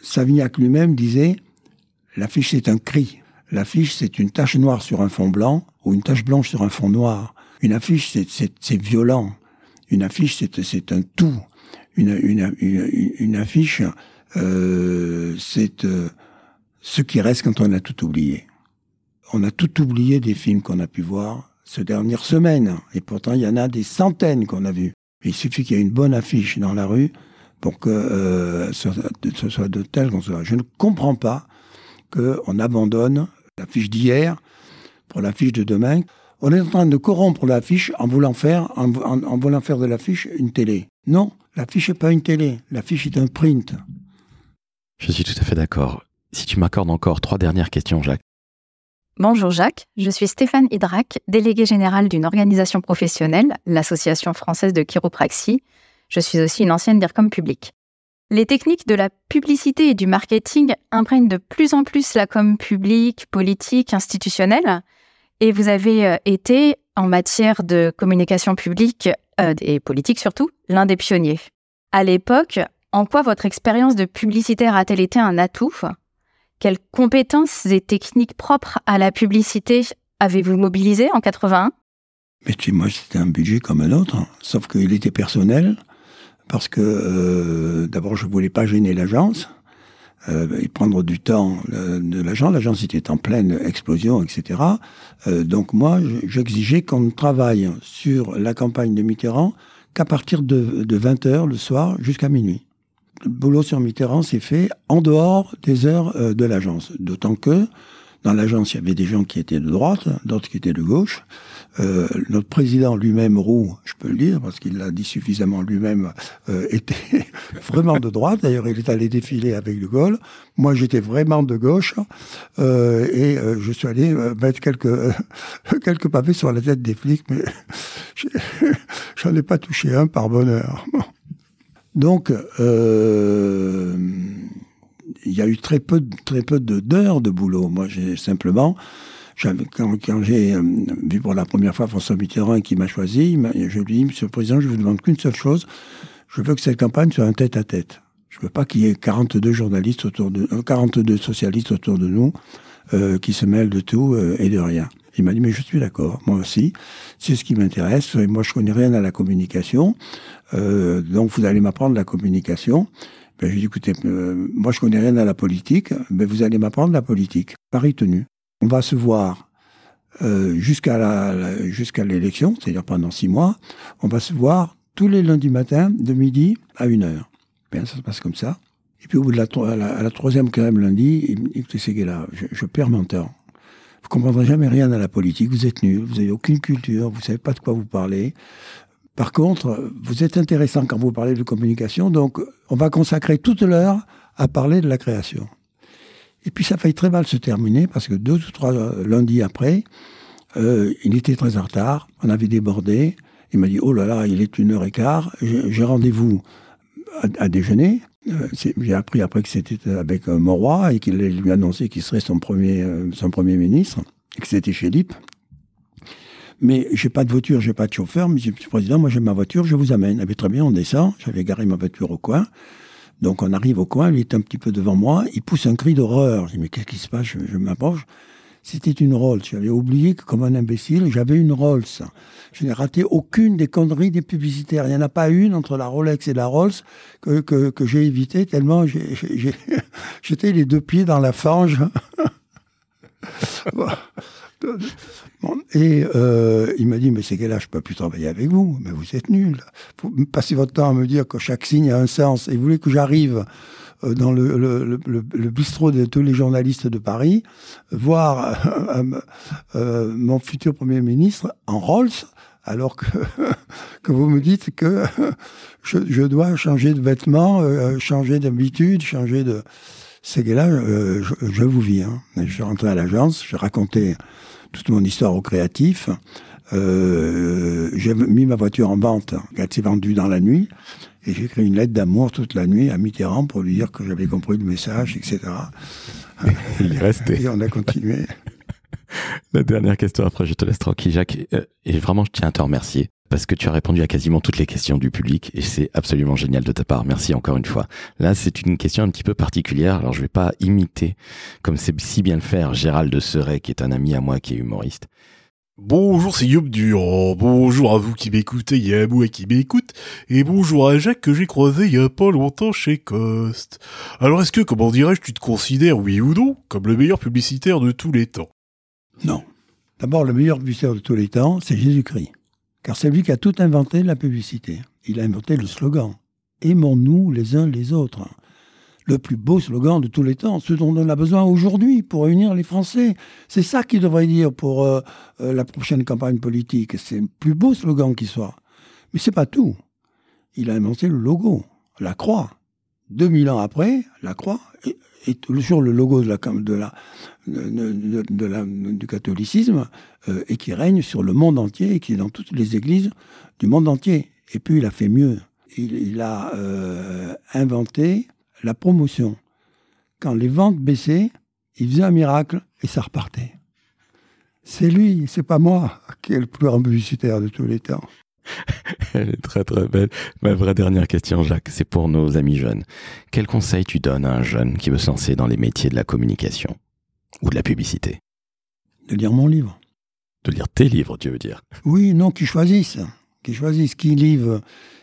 [0.03, 1.37] Savignac lui-même disait,
[2.15, 3.19] l'affiche c'est un cri.
[3.51, 6.69] L'affiche c'est une tache noire sur un fond blanc, ou une tache blanche sur un
[6.69, 7.33] fond noir.
[7.61, 9.33] Une affiche c'est violent.
[9.89, 11.39] Une affiche c'est un tout.
[11.95, 13.81] Une, une, une affiche
[14.35, 16.09] euh, c'est euh,
[16.81, 18.47] ce qui reste quand on a tout oublié.
[19.33, 23.33] On a tout oublié des films qu'on a pu voir ces dernières semaines, et pourtant
[23.33, 24.93] il y en a des centaines qu'on a vus.
[25.23, 27.13] Il suffit qu'il y ait une bonne affiche dans la rue
[27.61, 28.89] pour que euh, ce,
[29.49, 30.43] soit de tel qu'on soit.
[30.43, 31.47] Je ne comprends pas
[32.11, 33.27] qu'on abandonne
[33.57, 34.35] l'affiche d'hier
[35.07, 36.01] pour l'affiche de demain.
[36.41, 40.27] On est en train de corrompre l'affiche en voulant faire, en voulant faire de l'affiche
[40.37, 40.89] une télé.
[41.07, 42.59] Non, l'affiche n'est pas une télé.
[42.69, 43.73] L'affiche est un print.
[45.05, 46.05] Je suis tout à fait d'accord.
[46.31, 48.21] Si tu m'accordes encore trois dernières questions, Jacques.
[49.19, 55.61] Bonjour Jacques, je suis Stéphane Hydrac, délégué général d'une organisation professionnelle, l'Association française de chiropraxie.
[56.07, 57.73] Je suis aussi une ancienne DIRCOM publique.
[58.31, 62.57] Les techniques de la publicité et du marketing imprègnent de plus en plus la com
[62.57, 64.83] publique, politique, institutionnelle.
[65.41, 69.09] Et vous avez euh, été, en matière de communication publique
[69.41, 71.41] euh, et politique surtout, l'un des pionniers.
[71.91, 72.59] À l'époque,
[72.93, 75.73] en quoi votre expérience de publicitaire a-t-elle été un atout?
[76.59, 79.81] Quelles compétences et techniques propres à la publicité
[80.19, 81.71] avez-vous mobilisées en 81
[82.45, 84.27] Mais tu moi, c'était un budget comme un autre, hein.
[84.41, 85.77] sauf qu'il était personnel,
[86.47, 89.49] parce que euh, d'abord, je voulais pas gêner l'agence.
[90.29, 92.53] Euh, et prendre du temps euh, de l'agence.
[92.53, 94.57] L'agence était en pleine explosion, etc.
[95.27, 99.53] Donc moi, j'exigeais qu'on travaille sur la campagne de Mitterrand
[99.93, 102.65] qu'à partir de, de 20h le soir jusqu'à minuit
[103.23, 106.91] le boulot sur Mitterrand s'est fait en dehors des heures euh, de l'agence.
[106.99, 107.67] D'autant que
[108.23, 110.81] dans l'agence, il y avait des gens qui étaient de droite, d'autres qui étaient de
[110.81, 111.25] gauche.
[111.81, 116.13] Euh, notre président lui-même, Roux, je peux le dire, parce qu'il l'a dit suffisamment lui-même,
[116.47, 116.95] euh, était
[117.67, 118.39] vraiment de droite.
[118.41, 120.19] D'ailleurs, il est allé défiler avec De Gaulle.
[120.55, 121.95] Moi, j'étais vraiment de gauche.
[122.59, 124.87] Et je suis allé mettre quelques,
[125.83, 127.43] quelques sur la tête des flics, mais
[129.17, 130.85] j'en ai pas touché un par bonheur.
[131.95, 133.95] Donc, euh,
[135.25, 137.69] il y a eu très peu, très peu d'heures de, boulot.
[137.69, 138.75] Moi, j'ai simplement,
[139.41, 140.61] quand, j'ai euh,
[141.03, 144.25] vu pour la première fois François Mitterrand qui m'a choisi, je lui ai dit, Monsieur
[144.25, 145.67] le Président, je vous demande qu'une seule chose,
[146.29, 148.01] je veux que cette campagne soit un tête-à-tête.
[148.29, 152.07] Je veux pas qu'il y ait 42 journalistes autour de, 42 euh, socialistes autour de
[152.07, 152.33] nous
[153.21, 154.89] qui se mêlent de tout et de rien.
[155.17, 156.73] Il m'a dit, mais je suis d'accord, moi aussi,
[157.19, 158.15] c'est ce qui m'intéresse.
[158.15, 159.95] Moi, je connais rien à la communication,
[160.53, 162.87] euh, donc vous allez m'apprendre la communication.
[163.39, 166.25] Ben, je lui ai dit, écoutez, euh, moi, je connais rien à la politique, mais
[166.25, 167.55] vous allez m'apprendre la politique.
[167.71, 168.25] Paris tenu.
[168.61, 169.49] On va se voir
[170.21, 173.57] euh, jusqu'à la, jusqu'à l'élection, c'est-à-dire pendant six mois.
[174.01, 177.29] On va se voir tous les lundis matins de midi à une heure.
[177.71, 178.59] Bien, ça se passe comme ça.
[179.03, 182.25] Et puis au bout de la, à la, troisième, quand même, lundi, écoutez, c'est là,
[182.31, 183.33] je, perds mon temps.
[184.03, 187.21] Vous comprendrez jamais rien à la politique, vous êtes nul, vous avez aucune culture, vous
[187.21, 188.33] savez pas de quoi vous parlez.
[189.15, 192.39] Par contre, vous êtes intéressant quand vous parlez de communication, donc
[192.69, 193.99] on va consacrer toute l'heure
[194.35, 195.47] à parler de la création.
[196.45, 199.83] Et puis ça faillit très mal se terminer parce que deux ou trois lundis après,
[200.57, 203.15] euh, il était très en retard, on avait débordé,
[203.53, 206.41] Il m'a dit, oh là là, il est une heure et quart, j'ai rendez-vous
[207.37, 208.01] à, déjeuner.
[208.27, 208.47] Euh,
[208.77, 212.21] J'ai appris après que c'était avec euh, Mauroy et qu'il lui a annoncé qu'il serait
[212.21, 214.01] son premier, euh, son premier ministre
[214.37, 214.89] et que c'était chez.
[216.61, 218.29] Mais j'ai pas de voiture, j'ai pas de chauffeur.
[218.29, 220.25] Monsieur le Président, moi j'ai ma voiture, je vous amène.
[220.27, 221.13] Eh très bien, on descend.
[221.19, 222.47] J'avais garé ma voiture au coin.
[223.21, 225.75] Donc on arrive au coin, il est un petit peu devant moi, il pousse un
[225.75, 226.47] cri d'horreur.
[226.47, 227.25] Je dis mais qu'est-ce qui se passe?
[227.25, 228.05] Je, m'approche.
[228.63, 229.41] C'était une Rolls.
[229.43, 231.85] J'avais oublié que comme un imbécile, j'avais une Rolls.
[232.51, 234.85] Je n'ai raté aucune des conneries des publicitaires.
[234.85, 236.73] Il n'y en a pas une entre la Rolex et la Rolls
[237.21, 238.85] que, que, j'ai évité tellement
[240.21, 241.79] j'étais les deux pieds dans la fange.
[245.73, 247.63] Et euh, il m'a dit, mais c'est quel âge?
[247.63, 249.61] Je peux plus travailler avec vous Mais vous êtes nul.
[250.01, 252.47] Vous passez votre temps à me dire que chaque signe a un sens.
[252.47, 253.45] Et vous voulez que j'arrive
[254.03, 254.97] euh, dans le,
[255.49, 257.43] bistrot de tous les journalistes de Paris,
[257.91, 258.57] voir
[259.75, 262.09] euh, mon futur Premier ministre en Rolls,
[262.63, 263.05] alors que,
[264.03, 265.03] que vous me dites que
[265.83, 267.61] je, je dois changer de vêtements,
[267.99, 269.63] changer d'habitude, changer de...
[270.25, 272.01] Ces gars-là, euh, je, je vous vis.
[272.03, 272.21] Hein.
[272.37, 274.15] Je suis rentré à l'agence, j'ai raconté
[274.71, 276.09] toute mon histoire au créatif.
[276.71, 280.69] Euh, j'ai mis ma voiture en vente, elle s'est vendue dans la nuit,
[281.25, 284.05] et j'ai écrit une lettre d'amour toute la nuit à Mitterrand pour lui dire que
[284.05, 285.39] j'avais compris le message, etc.
[286.79, 287.41] Il est resté.
[287.41, 288.25] Et on a continué.
[289.53, 291.37] La dernière question, après je te laisse tranquille, Jacques.
[291.53, 294.41] Euh, Et vraiment, je tiens à te remercier parce que tu as répondu à quasiment
[294.41, 297.03] toutes les questions du public et c'est absolument génial de ta part.
[297.03, 297.87] Merci encore une fois.
[298.19, 299.95] Là, c'est une question un petit peu particulière.
[299.95, 301.15] Alors, je vais pas imiter,
[301.63, 304.39] comme c'est si bien le faire, Gérald de Seret, qui est un ami à moi
[304.39, 305.07] qui est humoriste.
[305.79, 307.35] Bonjour, c'est Yob Durand.
[307.35, 309.93] Bonjour à vous qui m'écoutez, il y a moi qui m'écoute.
[310.29, 313.79] Et bonjour à Jacques que j'ai croisé il y a pas longtemps chez Cost.
[314.19, 317.79] Alors est-ce que, comment dirais-je, tu te considères, oui ou non, comme le meilleur publicitaire
[317.79, 318.49] de tous les temps?
[319.23, 319.43] Non.
[319.99, 322.31] D'abord, le meilleur publicitaire de tous les temps, c'est Jésus-Christ.
[322.83, 324.81] Car c'est lui qui a tout inventé la publicité.
[325.05, 326.13] Il a inventé le slogan.
[326.61, 328.27] Aimons-nous les uns les autres.
[329.05, 332.25] Le plus beau slogan de tous les temps, ce dont on a besoin aujourd'hui pour
[332.25, 333.15] réunir les Français.
[333.47, 335.01] C'est ça qu'il devrait dire pour euh,
[335.41, 336.97] euh, la prochaine campagne politique.
[336.97, 338.55] C'est le plus beau slogan qui soit.
[339.13, 339.75] Mais c'est pas tout.
[340.55, 341.65] Il a inventé le logo,
[341.99, 342.51] la croix.
[343.09, 346.93] 2000 ans après, la croix est, est toujours le logo de de la,
[347.47, 349.87] de, du catholicisme
[350.29, 353.09] euh, et qui règne sur le monde entier et qui est dans toutes les églises
[353.59, 354.31] du monde entier.
[354.53, 355.39] Et puis il a fait mieux.
[355.75, 358.27] Il, a euh, inventé
[358.61, 359.35] la promotion.
[360.19, 361.31] Quand les ventes baissaient,
[361.77, 363.53] il faisait un miracle et ça repartait.
[364.63, 368.03] C'est lui, c'est pas moi, qui est le plus grand publicitaire de tous les temps.
[369.13, 370.09] Elle est très très belle.
[370.41, 372.83] Ma vraie dernière question, Jacques, c'est pour nos amis jeunes.
[373.31, 376.03] Quel conseil tu donnes à un jeune qui veut se dans les métiers de la
[376.03, 376.77] communication?
[377.41, 378.19] Ou de la publicité
[379.07, 379.79] De lire mon livre.
[380.43, 382.99] De lire tes livres, tu veux dire Oui, non, qu'ils choisissent.
[383.43, 384.61] Qu'ils choisissent, qu'ils lisent,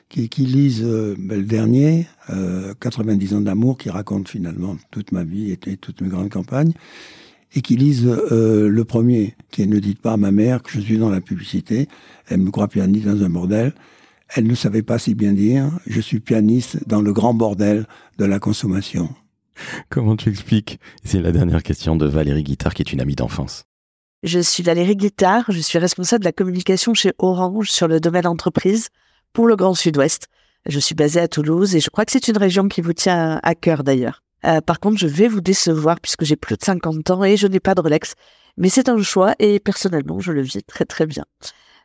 [0.09, 5.25] qu'ils lisent euh, ben, le dernier, euh, 90 ans d'amour, qui raconte finalement toute ma
[5.25, 6.73] vie et, et toutes mes grandes campagnes,
[7.55, 10.71] et qu'ils lisent euh, le premier, qui est Ne dites pas à ma mère que
[10.71, 11.89] je suis dans la publicité,
[12.29, 13.73] elle me croit pianiste dans un bordel.
[14.35, 17.87] Elle ne savait pas si bien dire, je suis pianiste dans le grand bordel
[18.19, 19.09] de la consommation.
[19.89, 20.79] Comment tu expliques?
[21.05, 23.65] C'est la dernière question de Valérie Guittard, qui est une amie d'enfance.
[24.23, 28.27] Je suis Valérie Guittard, je suis responsable de la communication chez Orange sur le domaine
[28.27, 28.89] entreprise
[29.33, 30.29] pour le Grand Sud-Ouest.
[30.67, 33.41] Je suis basée à Toulouse et je crois que c'est une région qui vous tient
[33.43, 34.23] à cœur d'ailleurs.
[34.45, 37.47] Euh, par contre, je vais vous décevoir puisque j'ai plus de 50 ans et je
[37.47, 38.15] n'ai pas de Rolex.
[38.59, 41.25] Mais c'est un choix et personnellement, je le vis très très bien.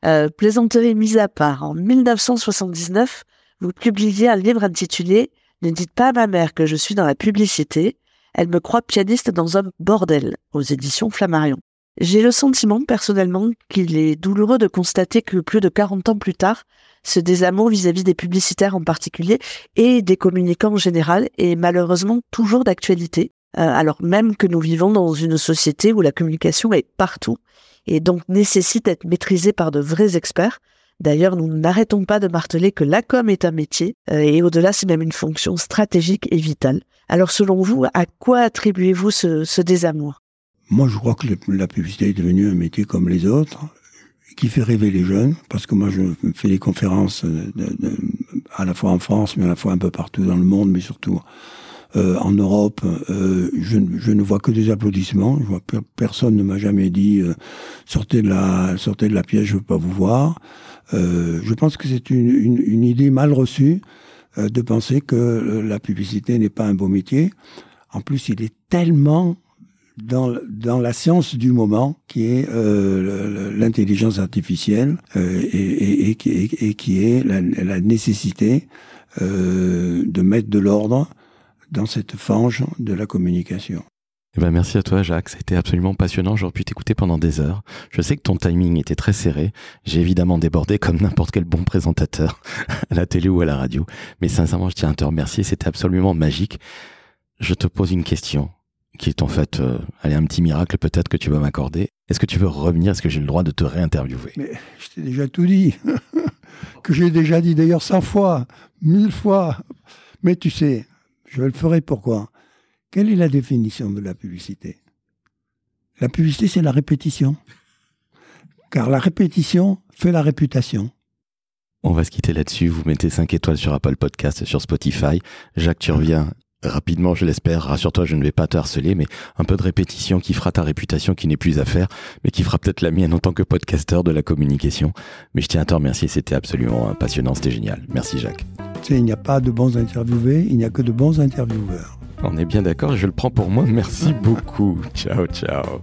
[0.05, 3.23] Euh, plaisanterie mise à part, en 1979,
[3.61, 5.31] vous publiez un livre intitulé
[5.61, 7.97] Ne dites pas à ma mère que je suis dans la publicité.
[8.33, 11.57] Elle me croit pianiste dans un bordel aux éditions Flammarion.
[12.01, 16.33] J'ai le sentiment personnellement qu'il est douloureux de constater que plus de 40 ans plus
[16.33, 16.63] tard,
[17.03, 19.39] ce désamour vis-à-vis des publicitaires en particulier
[19.77, 24.91] et des communicants en général est malheureusement toujours d'actualité, euh, alors même que nous vivons
[24.91, 27.37] dans une société où la communication est partout
[27.87, 30.59] et donc nécessite d'être maîtrisée par de vrais experts.
[30.99, 34.71] D'ailleurs, nous n'arrêtons pas de marteler que la com est un métier euh, et au-delà,
[34.73, 36.81] c'est même une fonction stratégique et vitale.
[37.09, 40.21] Alors selon vous, à quoi attribuez-vous ce, désamour?
[40.69, 43.65] Moi, je crois que la publicité est devenue un métier comme les autres,
[44.35, 46.01] qui fait rêver les jeunes, parce que moi, je
[46.33, 47.75] fais des conférences de-
[48.55, 50.71] à la fois en France, mais à la fois un peu partout dans le monde,
[50.71, 51.21] mais surtout
[51.95, 52.81] euh, en Europe.
[53.09, 55.39] Euh, je, ne- vois que des applaudissements.
[55.95, 57.33] Personne ne m'a jamais dit euh,
[57.85, 60.39] sortez de la sortez de la pièce, je veux pas vous voir.
[60.93, 63.81] Euh, je pense que c'est une, une, une idée mal reçue
[64.37, 67.31] euh, de penser que euh, la publicité n'est pas un beau métier.
[67.91, 69.37] En plus, il est tellement
[69.97, 76.67] dans, dans la science du moment, qui est euh, l'intelligence artificielle euh, et, et, et,
[76.69, 78.67] et, qui est la, la nécessité
[79.21, 81.09] de mettre de l'ordre
[81.71, 83.81] dans cette fange de la communication.
[84.37, 87.61] Eh ben merci à toi Jacques, c'était absolument passionnant, j'aurais pu t'écouter pendant des heures.
[87.89, 89.53] Je sais que ton timing était très serré,
[89.85, 92.41] j'ai évidemment débordé comme n'importe quel bon présentateur
[92.89, 93.85] à la télé ou à la radio,
[94.19, 96.59] mais sincèrement je tiens à te remercier, c'était absolument magique.
[97.39, 98.49] Je te pose une question
[98.99, 101.91] qui est en fait euh, allez, un petit miracle peut-être que tu vas m'accorder.
[102.09, 102.91] Est-ce que tu veux revenir?
[102.91, 104.33] Est-ce que j'ai le droit de te réinterviewer?
[104.35, 105.75] Mais je t'ai déjà tout dit,
[106.83, 108.47] que j'ai déjà dit d'ailleurs cent fois,
[108.81, 109.59] mille fois.
[110.23, 110.87] Mais tu sais,
[111.25, 111.79] je le ferai.
[111.79, 112.29] Pourquoi?
[112.95, 114.77] Quelle est la définition de la publicité?
[115.99, 117.35] La publicité, c'est la répétition.
[118.71, 120.89] Car la répétition fait la réputation.
[121.83, 122.69] On va se quitter là-dessus.
[122.69, 125.19] Vous mettez 5 étoiles sur Apple Podcast, sur Spotify.
[125.57, 126.31] Jacques, tu reviens
[126.63, 127.63] rapidement, je l'espère.
[127.63, 130.63] Rassure-toi, je ne vais pas te harceler, mais un peu de répétition qui fera ta
[130.63, 131.89] réputation qui n'est plus à faire,
[132.23, 134.93] mais qui fera peut-être la mienne en tant que podcasteur de la communication.
[135.33, 137.85] Mais je tiens à te remercier, c'était absolument passionnant, c'était génial.
[137.89, 138.45] Merci Jacques.
[138.83, 141.19] Tu sais, il n'y a pas de bons interviewés, il n'y a que de bons
[141.19, 141.99] intervieweurs.
[142.27, 143.65] On est bien d'accord, je le prends pour moi.
[143.67, 144.79] Merci beaucoup.
[144.93, 145.81] Ciao, ciao.